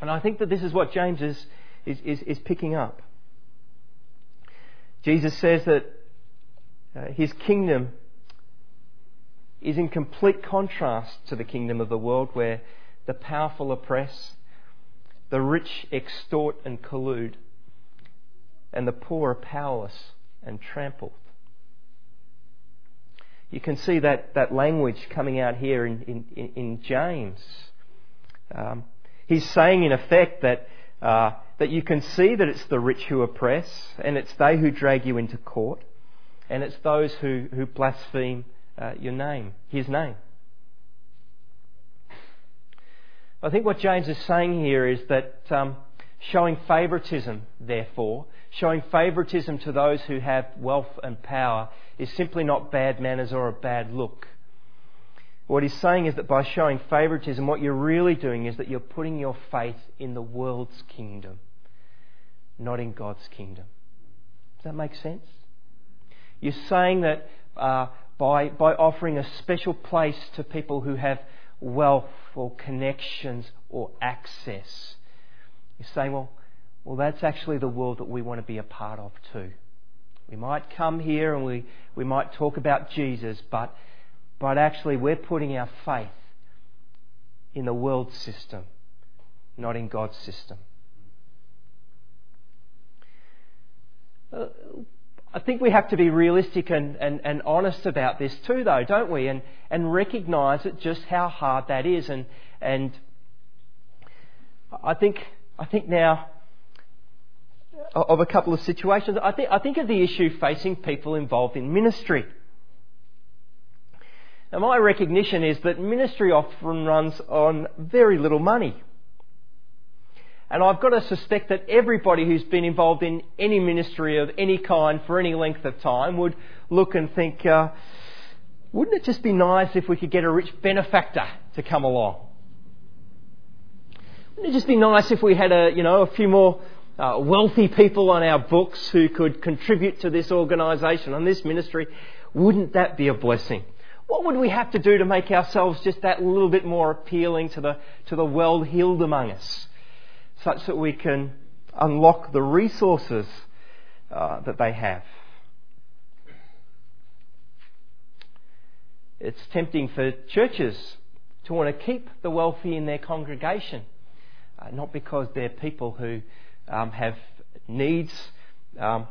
And 0.00 0.08
I 0.08 0.20
think 0.20 0.38
that 0.38 0.48
this 0.48 0.62
is 0.62 0.72
what 0.72 0.92
James 0.92 1.20
is, 1.20 1.46
is, 1.86 1.98
is, 2.04 2.22
is 2.22 2.38
picking 2.40 2.74
up. 2.74 3.00
Jesus 5.02 5.36
says 5.38 5.64
that 5.64 5.86
uh, 6.94 7.12
his 7.12 7.32
kingdom 7.32 7.92
is 9.60 9.78
in 9.78 9.88
complete 9.88 10.42
contrast 10.42 11.26
to 11.28 11.36
the 11.36 11.44
kingdom 11.44 11.80
of 11.80 11.88
the 11.88 11.98
world 11.98 12.30
where 12.32 12.60
the 13.06 13.14
powerful 13.14 13.72
oppress, 13.72 14.32
the 15.30 15.40
rich 15.40 15.86
extort 15.92 16.56
and 16.64 16.82
collude, 16.82 17.34
and 18.72 18.86
the 18.86 18.92
poor 18.92 19.30
are 19.30 19.34
powerless 19.34 20.10
and 20.42 20.60
trampled. 20.60 21.12
You 23.50 23.60
can 23.60 23.76
see 23.76 24.00
that, 24.00 24.34
that 24.34 24.52
language 24.52 25.06
coming 25.08 25.38
out 25.38 25.56
here 25.56 25.86
in, 25.86 26.24
in, 26.36 26.52
in 26.56 26.82
James. 26.82 27.38
Um, 28.54 28.84
he's 29.26 29.48
saying, 29.50 29.84
in 29.84 29.92
effect, 29.92 30.42
that, 30.42 30.68
uh, 31.00 31.32
that 31.58 31.70
you 31.70 31.82
can 31.82 32.02
see 32.02 32.34
that 32.34 32.48
it's 32.48 32.64
the 32.66 32.80
rich 32.80 33.04
who 33.04 33.22
oppress, 33.22 33.94
and 33.98 34.16
it's 34.16 34.32
they 34.34 34.56
who 34.58 34.70
drag 34.70 35.06
you 35.06 35.16
into 35.16 35.36
court, 35.38 35.82
and 36.50 36.62
it's 36.62 36.76
those 36.82 37.12
who, 37.14 37.46
who 37.54 37.66
blaspheme 37.66 38.44
uh, 38.78 38.92
your 39.00 39.12
name, 39.12 39.54
his 39.68 39.88
name. 39.88 40.16
I 43.42 43.50
think 43.50 43.64
what 43.64 43.78
James 43.78 44.08
is 44.08 44.18
saying 44.18 44.64
here 44.64 44.86
is 44.86 45.00
that 45.08 45.40
um, 45.50 45.76
showing 46.18 46.58
favouritism, 46.66 47.42
therefore, 47.60 48.26
showing 48.50 48.82
favouritism 48.90 49.58
to 49.58 49.72
those 49.72 50.00
who 50.02 50.18
have 50.20 50.46
wealth 50.58 50.98
and 51.02 51.22
power 51.22 51.68
is 51.98 52.12
simply 52.12 52.44
not 52.44 52.70
bad 52.70 53.00
manners 53.00 53.32
or 53.32 53.48
a 53.48 53.52
bad 53.52 53.92
look. 53.92 54.28
What 55.46 55.62
he's 55.62 55.74
saying 55.74 56.06
is 56.06 56.16
that 56.16 56.26
by 56.26 56.42
showing 56.42 56.80
favouritism, 56.90 57.46
what 57.46 57.60
you're 57.60 57.72
really 57.72 58.14
doing 58.14 58.46
is 58.46 58.56
that 58.56 58.68
you're 58.68 58.80
putting 58.80 59.18
your 59.18 59.36
faith 59.50 59.76
in 59.98 60.14
the 60.14 60.22
world's 60.22 60.82
kingdom, 60.88 61.38
not 62.58 62.80
in 62.80 62.92
God's 62.92 63.26
kingdom. 63.28 63.64
Does 64.58 64.64
that 64.64 64.74
make 64.74 64.94
sense? 64.94 65.24
You're 66.40 66.54
saying 66.68 67.02
that 67.02 67.28
uh, 67.56 67.86
by, 68.18 68.48
by 68.48 68.74
offering 68.74 69.18
a 69.18 69.26
special 69.38 69.74
place 69.74 70.16
to 70.36 70.44
people 70.44 70.80
who 70.80 70.96
have 70.96 71.18
wealth 71.60 72.04
or 72.34 72.54
connections 72.54 73.50
or 73.68 73.90
access. 74.00 74.96
You're 75.78 75.88
saying, 75.94 76.12
well, 76.12 76.30
well, 76.84 76.96
that's 76.96 77.22
actually 77.22 77.58
the 77.58 77.68
world 77.68 77.98
that 77.98 78.08
we 78.08 78.22
want 78.22 78.38
to 78.38 78.46
be 78.46 78.58
a 78.58 78.62
part 78.62 79.00
of 79.00 79.12
too. 79.32 79.50
We 80.30 80.36
might 80.36 80.70
come 80.70 81.00
here 81.00 81.34
and 81.34 81.44
we, 81.44 81.66
we 81.94 82.04
might 82.04 82.32
talk 82.32 82.56
about 82.56 82.90
Jesus, 82.90 83.42
but, 83.50 83.74
but 84.38 84.58
actually 84.58 84.96
we're 84.96 85.16
putting 85.16 85.56
our 85.56 85.68
faith 85.84 86.08
in 87.54 87.64
the 87.64 87.74
world 87.74 88.12
system, 88.12 88.64
not 89.56 89.76
in 89.76 89.88
God's 89.88 90.16
system. 90.18 90.58
Uh, 94.32 94.46
I 95.32 95.38
think 95.38 95.60
we 95.60 95.70
have 95.70 95.90
to 95.90 95.96
be 95.96 96.10
realistic 96.10 96.70
and, 96.70 96.96
and, 96.96 97.20
and 97.22 97.42
honest 97.42 97.84
about 97.86 98.18
this 98.18 98.34
too, 98.46 98.64
though, 98.64 98.84
don't 98.84 99.10
we? 99.10 99.28
And, 99.28 99.42
and 99.70 99.92
recognise 99.92 100.66
just 100.80 101.02
how 101.04 101.28
hard 101.28 101.68
that 101.68 101.84
is. 101.84 102.08
And, 102.08 102.26
and 102.60 102.92
I 104.82 104.94
think, 104.94 105.18
I 105.58 105.66
think 105.66 105.88
now 105.88 106.30
uh, 107.94 108.00
of 108.00 108.20
a 108.20 108.26
couple 108.26 108.54
of 108.54 108.60
situations. 108.62 109.18
I 109.22 109.32
think, 109.32 109.48
I 109.50 109.58
think 109.58 109.76
of 109.76 109.88
the 109.88 110.02
issue 110.02 110.38
facing 110.38 110.76
people 110.76 111.14
involved 111.14 111.56
in 111.56 111.72
ministry. 111.72 112.24
Now, 114.52 114.60
my 114.60 114.78
recognition 114.78 115.44
is 115.44 115.58
that 115.64 115.78
ministry 115.78 116.32
often 116.32 116.86
runs 116.86 117.20
on 117.28 117.66
very 117.76 118.16
little 118.18 118.38
money. 118.38 118.82
And 120.50 120.62
I've 120.62 120.80
got 120.80 120.90
to 120.90 121.02
suspect 121.02 121.48
that 121.48 121.68
everybody 121.68 122.24
who's 122.24 122.44
been 122.44 122.64
involved 122.64 123.02
in 123.02 123.22
any 123.38 123.58
ministry 123.58 124.18
of 124.18 124.30
any 124.38 124.58
kind 124.58 125.00
for 125.06 125.18
any 125.18 125.34
length 125.34 125.64
of 125.64 125.80
time 125.80 126.16
would 126.18 126.36
look 126.70 126.94
and 126.94 127.12
think, 127.14 127.44
uh, 127.44 127.70
wouldn't 128.72 128.96
it 128.96 129.04
just 129.04 129.22
be 129.22 129.32
nice 129.32 129.74
if 129.74 129.88
we 129.88 129.96
could 129.96 130.10
get 130.10 130.22
a 130.22 130.30
rich 130.30 130.52
benefactor 130.62 131.26
to 131.54 131.62
come 131.62 131.82
along? 131.82 132.20
Wouldn't 134.36 134.54
it 134.54 134.56
just 134.56 134.68
be 134.68 134.76
nice 134.76 135.10
if 135.10 135.22
we 135.22 135.34
had 135.34 135.50
a, 135.50 135.72
you 135.74 135.82
know, 135.82 136.02
a 136.02 136.06
few 136.06 136.28
more 136.28 136.60
uh, 136.98 137.18
wealthy 137.18 137.66
people 137.66 138.10
on 138.10 138.22
our 138.22 138.38
books 138.38 138.88
who 138.90 139.08
could 139.08 139.42
contribute 139.42 140.00
to 140.00 140.10
this 140.10 140.30
organisation 140.30 141.12
and 141.14 141.26
this 141.26 141.44
ministry? 141.44 141.88
Wouldn't 142.34 142.74
that 142.74 142.96
be 142.96 143.08
a 143.08 143.14
blessing? 143.14 143.64
What 144.06 144.24
would 144.24 144.36
we 144.36 144.50
have 144.50 144.70
to 144.72 144.78
do 144.78 144.98
to 144.98 145.04
make 145.04 145.30
ourselves 145.32 145.80
just 145.82 146.02
that 146.02 146.22
little 146.22 146.48
bit 146.50 146.64
more 146.64 146.92
appealing 146.92 147.48
to 147.50 147.60
the, 147.60 147.78
to 148.06 148.16
the 148.16 148.24
well-heeled 148.24 149.02
among 149.02 149.32
us? 149.32 149.66
Such 150.46 150.64
that 150.66 150.76
we 150.76 150.92
can 150.92 151.32
unlock 151.76 152.32
the 152.32 152.40
resources 152.40 153.26
uh, 154.12 154.38
that 154.42 154.56
they 154.58 154.70
have. 154.70 155.02
It's 159.18 159.40
tempting 159.52 159.88
for 159.88 160.12
churches 160.28 160.76
to 161.46 161.52
want 161.52 161.76
to 161.76 161.84
keep 161.84 162.08
the 162.22 162.30
wealthy 162.30 162.76
in 162.76 162.86
their 162.86 162.98
congregation, 162.98 163.82
uh, 164.60 164.70
not 164.70 164.92
because 164.92 165.26
they're 165.34 165.48
people 165.48 165.90
who 165.90 166.22
um, 166.68 166.92
have 166.92 167.16
needs 167.66 168.12
um, 168.78 169.08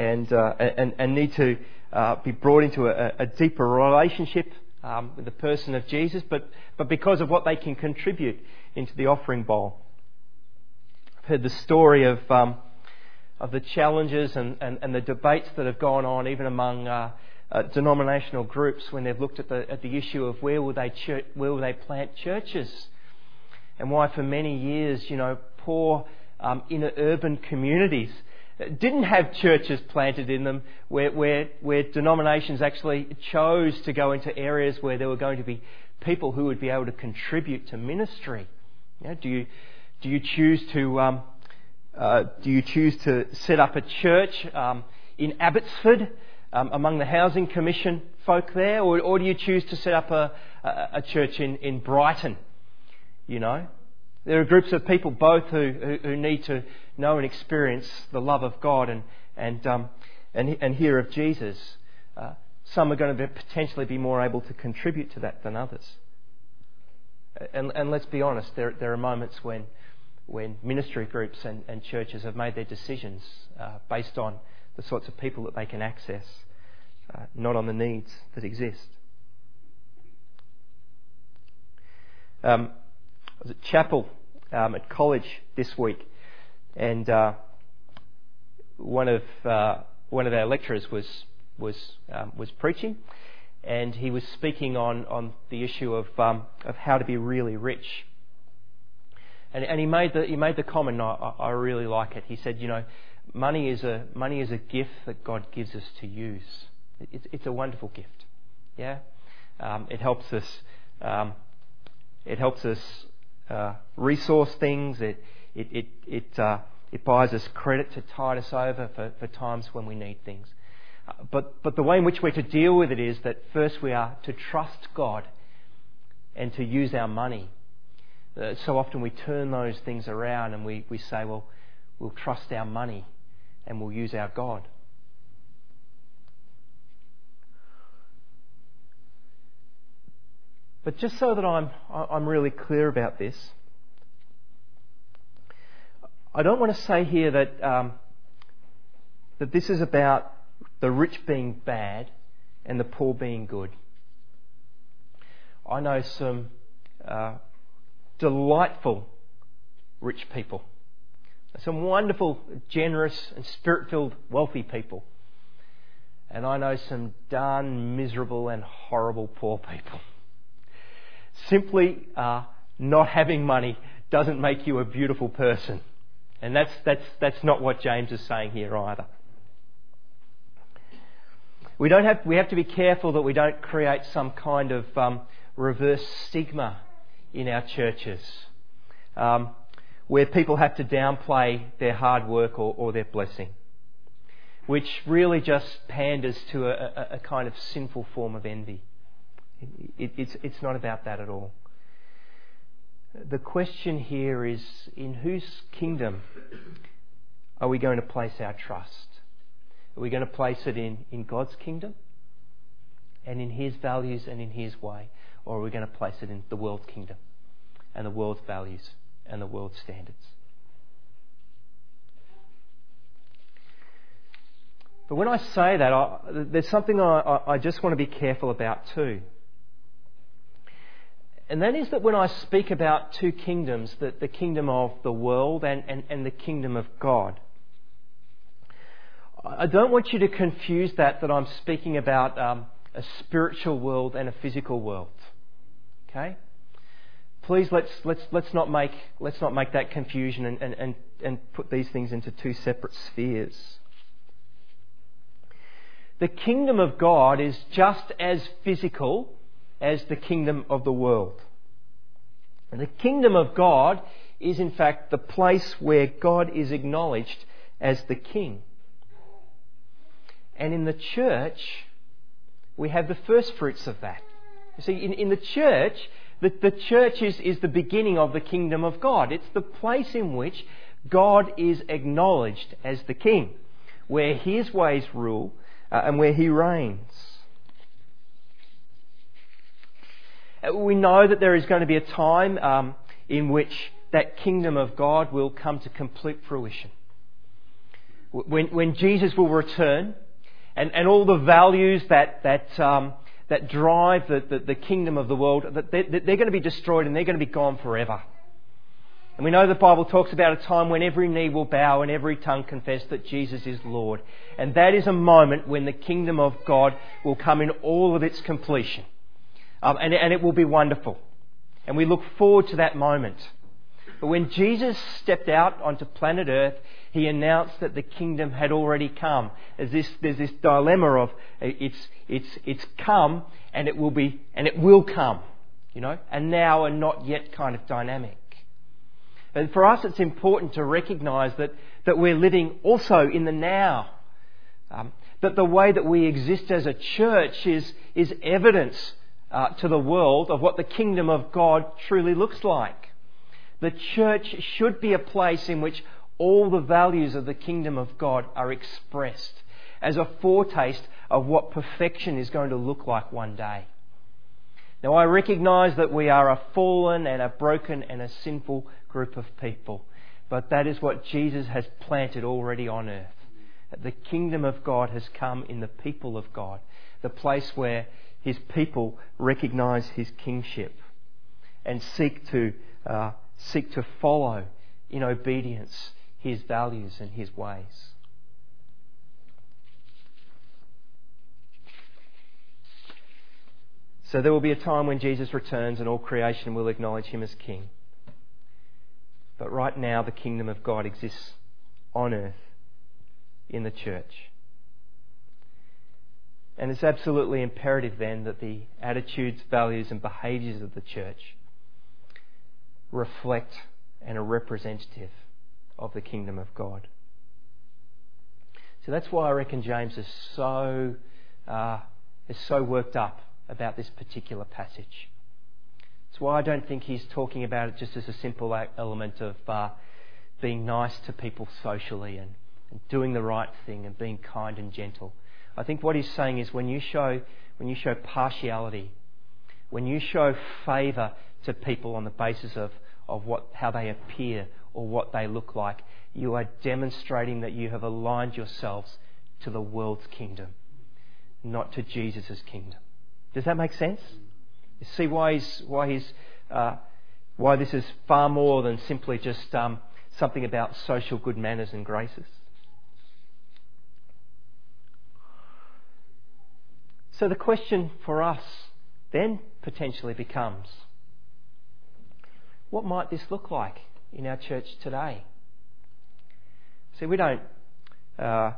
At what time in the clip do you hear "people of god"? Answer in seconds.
375.88-376.80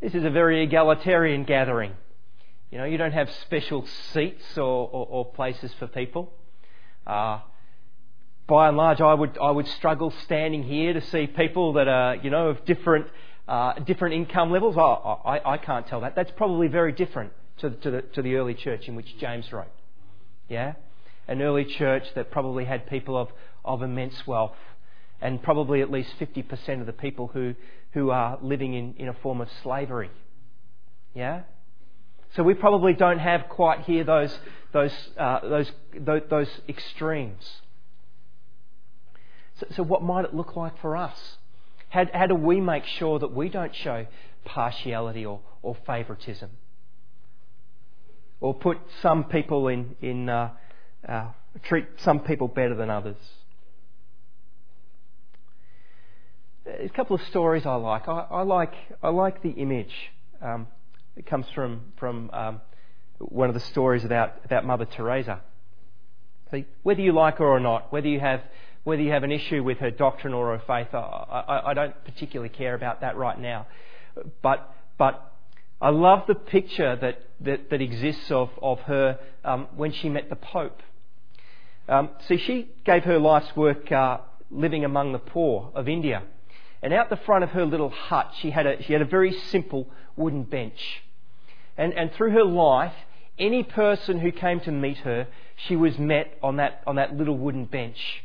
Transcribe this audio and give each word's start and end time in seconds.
this 0.00 0.14
is 0.14 0.24
a 0.24 0.30
very 0.30 0.62
egalitarian 0.62 1.44
gathering. 1.44 1.92
You 2.70 2.78
know, 2.78 2.84
you 2.84 2.96
don't 2.96 3.12
have 3.12 3.28
special 3.42 3.86
seats 4.12 4.56
or, 4.56 4.62
or, 4.62 5.06
or 5.10 5.24
places 5.32 5.72
for 5.78 5.88
people. 5.88 6.32
Uh, 7.06 7.40
by 8.46 8.68
and 8.68 8.76
large, 8.76 9.00
I 9.00 9.14
would 9.14 9.36
I 9.38 9.50
would 9.50 9.66
struggle 9.66 10.12
standing 10.24 10.62
here 10.62 10.92
to 10.92 11.00
see 11.00 11.26
people 11.26 11.74
that 11.74 11.88
are 11.88 12.16
you 12.16 12.30
know 12.30 12.48
of 12.48 12.64
different 12.64 13.06
uh, 13.48 13.74
different 13.80 14.14
income 14.14 14.50
levels. 14.50 14.76
I, 14.76 14.82
I, 14.82 15.52
I 15.54 15.56
can't 15.58 15.86
tell 15.86 16.00
that. 16.02 16.14
That's 16.14 16.30
probably 16.36 16.68
very 16.68 16.92
different 16.92 17.32
to, 17.58 17.70
to 17.70 17.90
the 17.90 18.02
to 18.14 18.22
the 18.22 18.36
early 18.36 18.54
church 18.54 18.88
in 18.88 18.94
which 18.94 19.18
James 19.18 19.52
wrote. 19.52 19.66
Yeah, 20.48 20.74
an 21.28 21.42
early 21.42 21.64
church 21.64 22.04
that 22.14 22.30
probably 22.30 22.64
had 22.64 22.88
people 22.88 23.16
of 23.16 23.28
of 23.64 23.82
immense 23.82 24.26
wealth, 24.26 24.56
and 25.20 25.42
probably 25.42 25.80
at 25.80 25.90
least 25.90 26.10
fifty 26.18 26.42
percent 26.42 26.80
of 26.80 26.86
the 26.86 26.92
people 26.92 27.28
who 27.28 27.54
who 27.92 28.10
are 28.10 28.38
living 28.42 28.74
in, 28.74 28.94
in 28.96 29.08
a 29.08 29.14
form 29.14 29.40
of 29.40 29.48
slavery. 29.62 30.10
Yeah, 31.14 31.42
so 32.34 32.42
we 32.42 32.54
probably 32.54 32.94
don't 32.94 33.18
have 33.18 33.50
quite 33.50 33.80
here 33.80 34.04
those, 34.04 34.34
those, 34.72 34.92
uh, 35.18 35.40
those, 35.42 35.70
those, 36.30 36.48
extremes. 36.66 37.60
So, 39.58 39.66
so, 39.76 39.82
what 39.82 40.02
might 40.02 40.24
it 40.24 40.34
look 40.34 40.56
like 40.56 40.80
for 40.80 40.96
us? 40.96 41.36
How, 41.90 42.06
how 42.12 42.26
do 42.26 42.34
we 42.34 42.58
make 42.58 42.86
sure 42.86 43.18
that 43.18 43.34
we 43.34 43.50
don't 43.50 43.74
show 43.74 44.06
partiality 44.46 45.26
or, 45.26 45.40
or 45.60 45.76
favouritism? 45.86 46.48
Or 48.40 48.54
put 48.54 48.78
some 49.02 49.24
people 49.24 49.68
in, 49.68 49.94
in 50.00 50.30
uh, 50.30 50.52
uh, 51.06 51.26
treat 51.64 51.84
some 51.98 52.20
people 52.20 52.48
better 52.48 52.74
than 52.74 52.88
others? 52.88 53.16
There's 53.18 53.28
a 56.66 56.88
couple 56.88 57.16
of 57.16 57.22
stories 57.22 57.66
I 57.66 57.74
like. 57.74 58.08
I, 58.08 58.26
I 58.30 58.42
like, 58.42 58.74
I 59.02 59.08
like 59.08 59.42
the 59.42 59.50
image. 59.50 59.92
Um, 60.40 60.66
it 61.16 61.26
comes 61.26 61.46
from, 61.54 61.92
from 61.98 62.30
um, 62.32 62.60
one 63.18 63.48
of 63.48 63.54
the 63.54 63.60
stories 63.60 64.04
about, 64.04 64.34
about 64.44 64.64
Mother 64.64 64.84
Teresa. 64.84 65.40
Whether 66.82 67.00
you 67.00 67.12
like 67.12 67.38
her 67.38 67.46
or 67.46 67.60
not, 67.60 67.92
whether 67.92 68.08
you 68.08 68.20
have, 68.20 68.42
whether 68.84 69.00
you 69.00 69.10
have 69.10 69.22
an 69.22 69.32
issue 69.32 69.62
with 69.62 69.78
her 69.78 69.90
doctrine 69.90 70.34
or 70.34 70.56
her 70.56 70.62
faith, 70.66 70.94
I, 70.94 70.98
I, 70.98 71.70
I 71.70 71.74
don't 71.74 72.04
particularly 72.04 72.50
care 72.50 72.74
about 72.74 73.00
that 73.00 73.16
right 73.16 73.38
now. 73.38 73.66
But, 74.42 74.70
but 74.98 75.32
I 75.80 75.88
love 75.88 76.24
the 76.26 76.34
picture 76.34 76.94
that, 76.96 77.22
that, 77.40 77.70
that 77.70 77.80
exists 77.80 78.30
of, 78.30 78.50
of 78.60 78.80
her 78.80 79.18
um, 79.44 79.68
when 79.76 79.92
she 79.92 80.10
met 80.10 80.28
the 80.28 80.36
Pope. 80.36 80.80
Um, 81.88 82.10
see, 82.28 82.36
she 82.36 82.70
gave 82.84 83.04
her 83.04 83.18
life's 83.18 83.56
work 83.56 83.90
uh, 83.90 84.18
living 84.50 84.84
among 84.84 85.12
the 85.12 85.18
poor 85.18 85.72
of 85.74 85.88
India. 85.88 86.22
And 86.82 86.92
out 86.92 87.10
the 87.10 87.16
front 87.16 87.44
of 87.44 87.50
her 87.50 87.64
little 87.64 87.90
hut, 87.90 88.32
she 88.40 88.50
had 88.50 88.66
a, 88.66 88.82
she 88.82 88.92
had 88.92 89.02
a 89.02 89.06
very 89.06 89.32
simple 89.32 89.88
wooden 90.16 90.42
bench. 90.42 91.02
And, 91.76 91.92
and 91.94 92.12
through 92.12 92.32
her 92.32 92.44
life, 92.44 92.94
any 93.38 93.62
person 93.62 94.18
who 94.18 94.32
came 94.32 94.60
to 94.60 94.72
meet 94.72 94.98
her, 94.98 95.28
she 95.56 95.76
was 95.76 95.98
met 95.98 96.36
on 96.42 96.56
that, 96.56 96.82
on 96.86 96.96
that 96.96 97.16
little 97.16 97.38
wooden 97.38 97.66
bench. 97.66 98.24